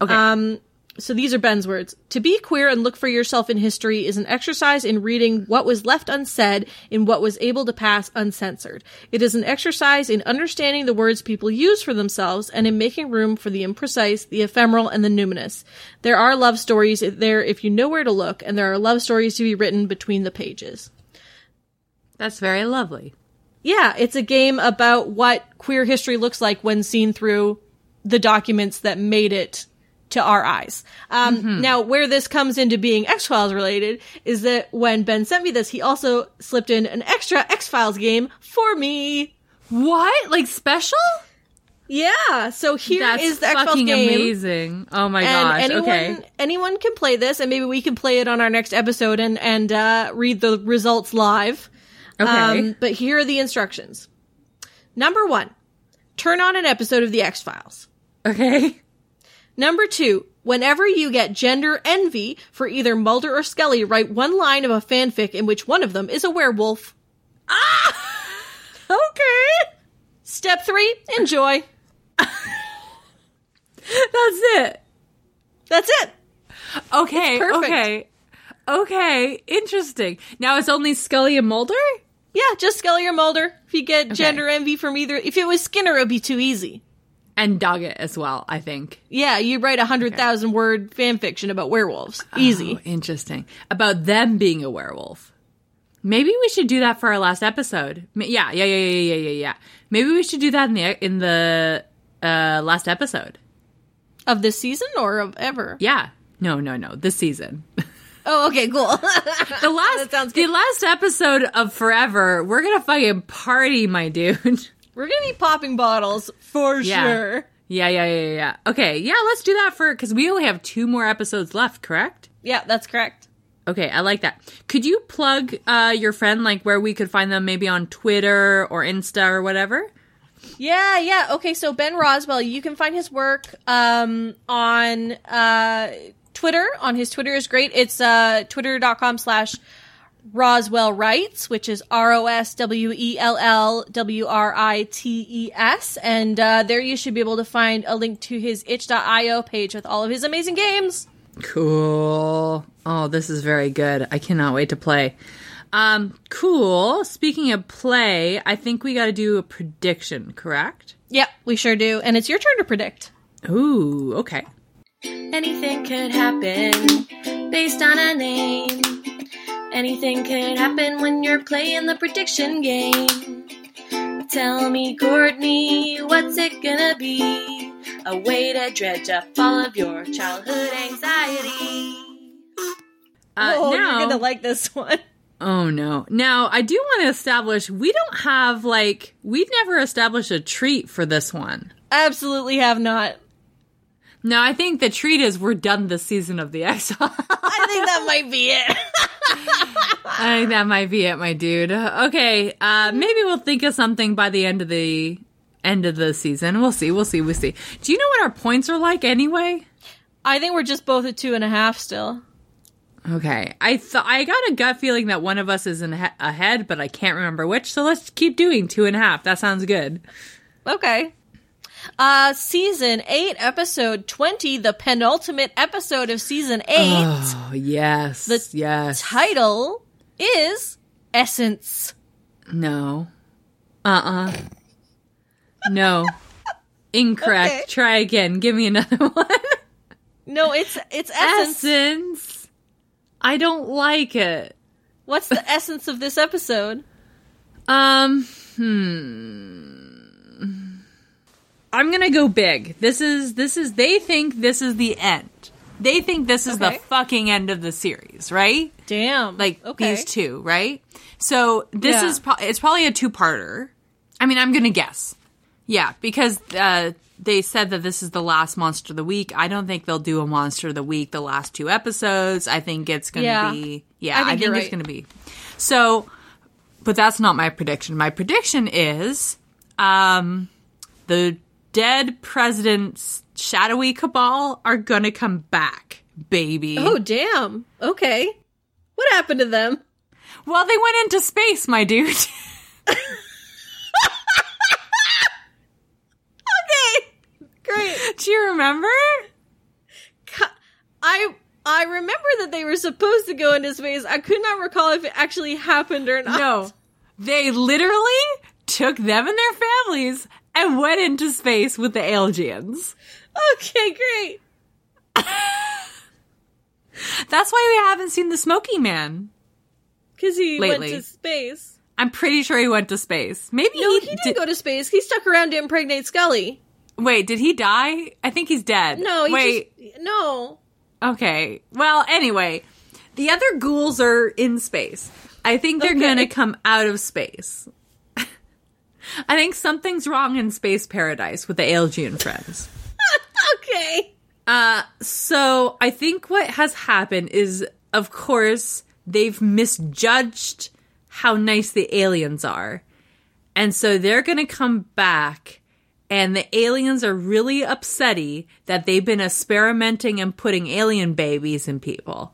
[0.01, 0.13] okay.
[0.13, 0.59] Um,
[0.99, 1.95] so these are Ben's words.
[2.09, 5.65] To be queer and look for yourself in history is an exercise in reading what
[5.65, 8.83] was left unsaid in what was able to pass uncensored.
[9.11, 13.11] It is an exercise in understanding the words people use for themselves and in making
[13.11, 15.63] room for the imprecise, the ephemeral, and the numinous.
[16.01, 19.01] There are love stories there if you know where to look, and there are love
[19.01, 20.89] stories to be written between the pages.
[22.17, 23.13] That's very lovely.
[23.61, 27.59] Yeah, it's a game about what queer history looks like when seen through
[28.07, 29.65] the documents that made it
[30.11, 30.83] to our eyes.
[31.09, 35.43] Um, Now, where this comes into being X Files related is that when Ben sent
[35.43, 39.35] me this, he also slipped in an extra X Files game for me.
[39.69, 40.31] What?
[40.31, 40.97] Like special?
[41.89, 44.09] Yeah, so here is That's the X Files game.
[44.09, 44.87] amazing.
[44.91, 45.63] Oh my gosh.
[45.63, 46.29] anyone, okay.
[46.37, 49.37] anyone can play this, and maybe we can play it on our next episode and
[49.39, 51.69] and uh, read the results live.
[52.19, 52.29] Okay.
[52.29, 54.07] Um, but here are the instructions.
[54.95, 55.53] Number one,
[56.17, 57.86] turn on an episode of The X Files.
[58.31, 58.81] Okay.
[59.55, 64.65] Number two, whenever you get gender envy for either Mulder or Scully, write one line
[64.65, 66.95] of a fanfic in which one of them is a werewolf.
[67.49, 68.03] Ah!
[68.89, 69.77] Okay.
[70.23, 71.61] Step three, enjoy.
[72.17, 72.29] That's
[73.87, 74.81] it.
[75.67, 76.09] That's it.
[76.93, 77.37] Okay.
[77.37, 77.65] perfect.
[77.65, 78.07] Okay.
[78.67, 79.43] Okay.
[79.45, 80.19] Interesting.
[80.39, 81.73] Now it's only Scully and Mulder?
[82.33, 83.53] Yeah, just Scully or Mulder.
[83.67, 86.39] If you get gender envy from either, if it was Skinner, it would be too
[86.39, 86.81] easy.
[87.37, 88.99] And Doggett as well, I think.
[89.09, 92.23] Yeah, you write a hundred thousand word fan fiction about werewolves.
[92.35, 92.75] Easy.
[92.75, 93.45] Oh, interesting.
[93.69, 95.31] About them being a werewolf.
[96.01, 98.07] Maybe we should do that for our last episode.
[98.15, 99.53] Yeah, yeah, yeah, yeah, yeah, yeah, yeah.
[99.91, 101.85] Maybe we should do that in the in the
[102.23, 103.37] uh, last episode.
[104.25, 105.77] Of this season or of ever?
[105.79, 106.09] Yeah.
[106.39, 106.95] No, no, no.
[106.95, 107.63] This season.
[108.29, 108.87] Oh, okay, cool.
[109.61, 114.67] The last the last episode of Forever, we're gonna fucking party, my dude.
[114.97, 117.03] We're gonna be popping bottles for Yeah.
[117.03, 117.47] sure.
[117.67, 118.55] Yeah, yeah, yeah, yeah.
[118.65, 122.29] Okay, yeah, let's do that for because we only have two more episodes left, correct?
[122.41, 123.27] Yeah, that's correct.
[123.67, 124.41] Okay, I like that.
[124.67, 128.65] Could you plug uh, your friend, like where we could find them, maybe on Twitter
[128.71, 129.85] or Insta or whatever?
[130.57, 131.27] Yeah, yeah.
[131.33, 135.93] Okay, so Ben Roswell, you can find his work um, on uh,
[136.33, 136.65] Twitter.
[136.79, 137.71] On his Twitter is great.
[137.75, 139.53] It's uh, twitter.com slash
[140.33, 145.25] Roswell Writes, which is R O S W E L L W R I T
[145.29, 145.97] E S.
[145.97, 149.73] And uh, there you should be able to find a link to his itch.io page
[149.75, 151.07] with all of his amazing games.
[151.43, 152.65] Cool.
[152.85, 154.07] Oh, this is very good.
[154.11, 155.15] I cannot wait to play.
[155.73, 157.03] Um, cool.
[157.03, 160.95] Speaking of play, I think we got to do a prediction, correct?
[161.09, 162.01] Yep, we sure do.
[162.01, 163.11] And it's your turn to predict.
[163.49, 164.45] Ooh, okay.
[165.03, 168.81] Anything could happen based on a name.
[169.77, 173.45] Anything could happen when you're playing the prediction game.
[174.27, 177.71] Tell me, Courtney, what's it gonna be?
[178.07, 181.95] A way to dredge up all of your childhood anxiety.
[183.37, 184.97] Uh, oh, now, you're gonna like this one.
[185.41, 186.07] oh no.
[186.09, 190.89] Now, I do want to establish we don't have like we've never established a treat
[190.89, 191.71] for this one.
[191.91, 193.17] Absolutely have not.
[194.23, 196.91] No, I think the treat is we're done this season of the X.
[196.99, 198.77] I think that might be it.
[200.05, 201.71] I think that might be it, my dude.
[201.71, 205.19] Okay, uh, maybe we'll think of something by the end of the
[205.63, 206.59] end of the season.
[206.61, 206.91] We'll see.
[206.91, 207.21] We'll see.
[207.21, 207.53] We'll see.
[207.81, 209.65] Do you know what our points are like anyway?
[210.25, 212.21] I think we're just both at two and a half still.
[213.09, 216.05] Okay, I thought I got a gut feeling that one of us is in he-
[216.19, 217.71] ahead, but I can't remember which.
[217.71, 219.23] So let's keep doing two and a half.
[219.23, 220.01] That sounds good.
[220.65, 221.13] Okay.
[221.99, 226.75] Uh, season 8, episode 20, the penultimate episode of season 8.
[226.77, 228.25] Oh, yes.
[228.25, 229.01] The yes.
[229.01, 229.83] Title
[230.19, 230.77] is
[231.13, 231.93] Essence.
[232.51, 233.07] no.
[233.85, 234.37] Uh uh
[235.69, 236.05] No.
[236.93, 237.53] Incorrect.
[237.53, 237.63] Okay.
[237.67, 238.39] Try again.
[238.39, 239.25] Give me another one.
[240.25, 241.63] No, it's it's essence.
[241.63, 242.47] Essence.
[243.21, 244.55] I don't like it.
[245.05, 246.83] What's the essence of this episode?
[247.67, 248.25] Um,
[248.57, 249.76] hmm.
[251.73, 252.75] I'm gonna go big.
[252.79, 255.29] This is this is they think this is the end.
[255.79, 258.71] They think this is the fucking end of the series, right?
[258.87, 259.37] Damn.
[259.37, 259.91] Like okay.
[259.95, 260.81] these two, right?
[261.19, 262.07] So this Yeah.
[262.09, 263.69] is pro- it's probably a two-parter.
[264.19, 265.13] I mean, I'm gonna guess.
[265.67, 269.33] Yeah, because uh, they said that this is the last monster of the week.
[269.35, 272.47] I don't think they'll do a monster of the week the last two episodes.
[272.47, 273.51] I think it's gonna Yeah.
[273.51, 274.17] be yeah.
[274.17, 274.71] I I think think, you're it's right.
[274.71, 275.05] gonna be
[275.57, 276.09] so.
[276.83, 277.97] But that's not my prediction.
[277.97, 279.37] My prediction is
[279.77, 280.47] um,
[281.07, 281.35] the
[281.77, 286.01] dead president's shadowy cabal are gonna come back,
[286.31, 286.75] baby.
[286.79, 287.65] Oh, damn.
[287.79, 288.27] Okay.
[288.95, 289.79] What happened to them?
[290.47, 292.15] Well, they went into space, my dude.
[296.69, 297.47] Okay.
[297.63, 298.17] Great.
[298.17, 298.87] Do you remember?
[301.03, 301.33] I
[301.65, 304.03] I remember that they were supposed to go into space.
[304.05, 306.39] I could not recall if it actually happened or not.
[306.39, 306.71] No.
[307.19, 308.25] They literally
[308.65, 309.53] took them and their
[309.85, 310.27] families
[310.57, 312.95] and went into space with the aliens.
[313.55, 314.41] Okay, great.
[317.29, 319.29] That's why we haven't seen the Smoky Man.
[320.15, 320.91] Because he Lately.
[320.93, 321.77] went to space.
[321.97, 323.49] I'm pretty sure he went to space.
[323.51, 324.89] Maybe No, he, he didn't did- go to space.
[324.89, 326.61] He stuck around to impregnate Scully.
[326.97, 328.13] Wait, did he die?
[328.23, 328.97] I think he's dead.
[328.99, 329.77] No, wait.
[329.77, 330.57] just no.
[331.03, 331.61] Okay.
[331.71, 332.63] Well, anyway,
[333.15, 335.11] the other ghouls are in space.
[335.45, 335.99] I think they're Okay.
[335.99, 337.69] going to come out of space.
[339.27, 342.69] I think something's wrong in space paradise with the alien friends.
[343.59, 344.13] Okay.
[344.47, 350.69] Uh, so I think what has happened is, of course, they've misjudged
[351.07, 352.83] how nice the aliens are.
[353.55, 355.61] And so they're going to come back,
[356.09, 361.79] and the aliens are really upsetty that they've been experimenting and putting alien babies in
[361.79, 362.33] people.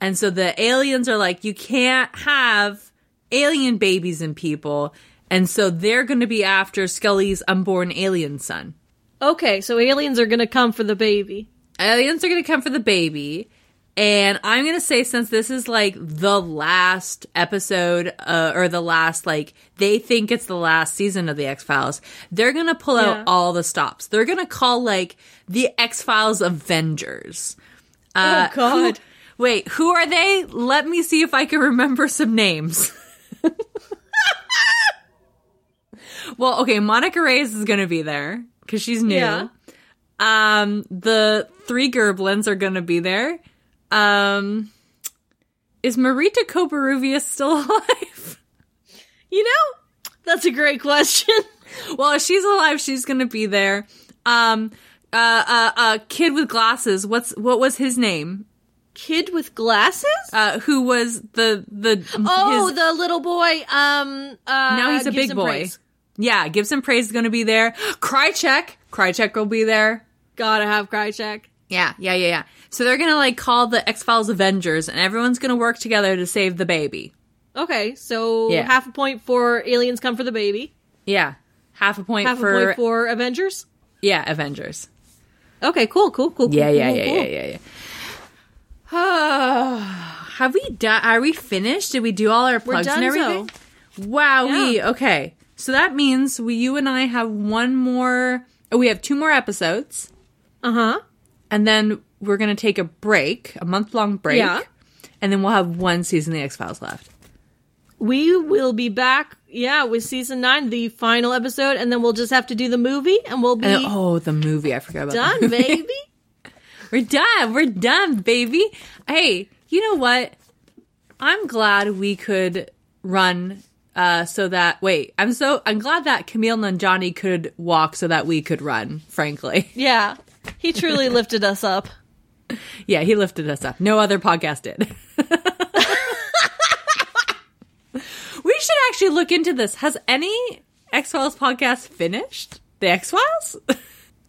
[0.00, 2.92] And so the aliens are like, you can't have
[3.32, 4.94] alien babies in people.
[5.30, 8.74] And so they're going to be after Scully's unborn alien son.
[9.22, 11.48] Okay, so aliens are gonna come for the baby.
[11.80, 13.48] aliens are going to come for the baby
[13.96, 18.80] and i'm going to say since this is like the last episode uh, or the
[18.80, 22.00] last like they think it's the last season of the x-files
[22.32, 23.10] they're going to pull Yeah.
[23.20, 25.16] out all the stops they're going to call like
[25.48, 27.56] the x-files avengers
[28.16, 28.98] uh, oh God.
[28.98, 32.92] who- wait who are they let me see if i can remember some names
[36.38, 39.48] well okay monica reyes is going to be there because she's new Yeah.
[40.18, 43.38] um, the three Gerblins are gonna be there.
[43.90, 44.70] Um,
[45.82, 48.40] is Marita Covarrubias still alive?
[49.30, 51.34] You know, that's a great question.
[51.98, 53.86] well, if she's alive, she's gonna be there.
[54.26, 54.70] Um,
[55.12, 57.06] uh, uh, uh, kid with glasses.
[57.06, 58.46] What's what was his name?
[58.94, 60.06] Kid with glasses?
[60.32, 62.04] Uh, who was the the?
[62.16, 63.64] oh, his- the little boy.
[63.72, 64.38] Um.
[64.46, 65.44] Uh, now he's a big boy.
[65.44, 65.78] praise.
[66.16, 67.72] Yeah, Gibson Praise is gonna be there.
[68.00, 70.06] Krychek, Krychek will be there.
[70.36, 71.42] Gotta have Krychek.
[71.68, 72.42] Yeah, yeah, yeah, yeah.
[72.70, 76.26] So they're gonna like call the X Files Avengers, and everyone's gonna work together to
[76.26, 77.12] save the baby.
[77.56, 78.62] Okay, so Yeah.
[78.62, 80.74] half a point for aliens come for the baby.
[81.06, 81.34] Yeah,
[81.72, 83.66] half a point Half for, a point for Avengers.
[84.02, 84.88] yeah Avengers.
[85.62, 86.48] Okay, cool, cool, cool.
[86.48, 87.14] cool, Yeah, yeah, cool, yeah, cool.
[87.16, 87.58] yeah, yeah, yeah.
[90.36, 91.02] Have we done?
[91.04, 91.92] Are we finished?
[91.92, 93.50] Did we do all our plugs and everything?
[93.98, 94.46] Wow.
[94.46, 94.90] We Yeah.
[94.90, 95.34] okay.
[95.64, 98.44] So that means we, you and I, have one more.
[98.70, 100.12] Oh, we have two more episodes,
[100.62, 101.00] Uh huh.
[101.50, 104.60] and then we're gonna take a break, a month long break, Yeah.
[105.22, 107.08] and then we'll have one season of the X Files left.
[107.98, 112.30] We will be back, yeah, with season nine, the final episode, and then we'll just
[112.32, 114.74] have to do the movie, and we'll be And, oh, the movie!
[114.74, 115.88] I forgot about the done, baby.
[116.92, 117.54] We're done.
[117.54, 118.66] We're done, baby.
[119.08, 120.34] Hey, you know what?
[121.18, 122.70] I'm glad we could
[123.02, 123.62] run
[123.96, 128.26] uh so that wait, I'm so I'm glad that Kumail Nanjiani could walk so that
[128.26, 129.70] we could run, frankly.
[129.74, 130.16] yeah,
[130.58, 131.88] he truly lifted us up.
[132.86, 133.80] Yeah, he lifted us up.
[133.80, 134.94] No other podcast did.
[138.44, 139.76] we should actually look into this.
[139.76, 142.60] Has any X-Files podcast finished?
[142.80, 143.56] The X-Files?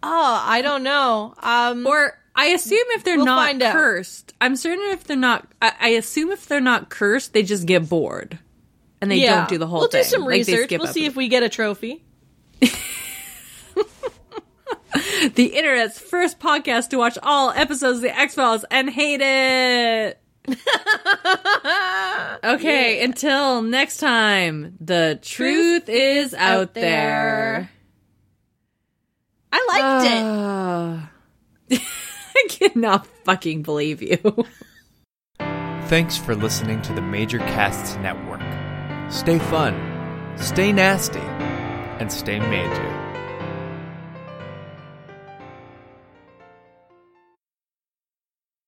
[0.07, 1.34] Oh, I don't know.
[1.41, 3.74] Um, Or I assume if they're We'll not find out.
[3.74, 5.47] cursed, I'm certain if they're not.
[5.63, 8.38] I, I assume if they're not cursed, they just get bored
[9.01, 9.89] and they yeah, don't do the whole thing.
[9.93, 10.71] we'll do some Like, research.
[10.71, 12.03] We'll see if we get a trophy.
[15.33, 20.19] the internet's first podcast to watch all episodes of the X Files and hate it.
[22.43, 27.69] okay, until next time, the truth, is out, there.
[29.51, 30.21] I liked it.
[30.23, 31.11] Ah.
[32.35, 34.45] I cannot fucking believe you.
[35.87, 38.34] Thanks for listening to the Major Casts Network.
[39.10, 39.76] Stay fun,
[40.36, 42.94] stay nasty, and stay major.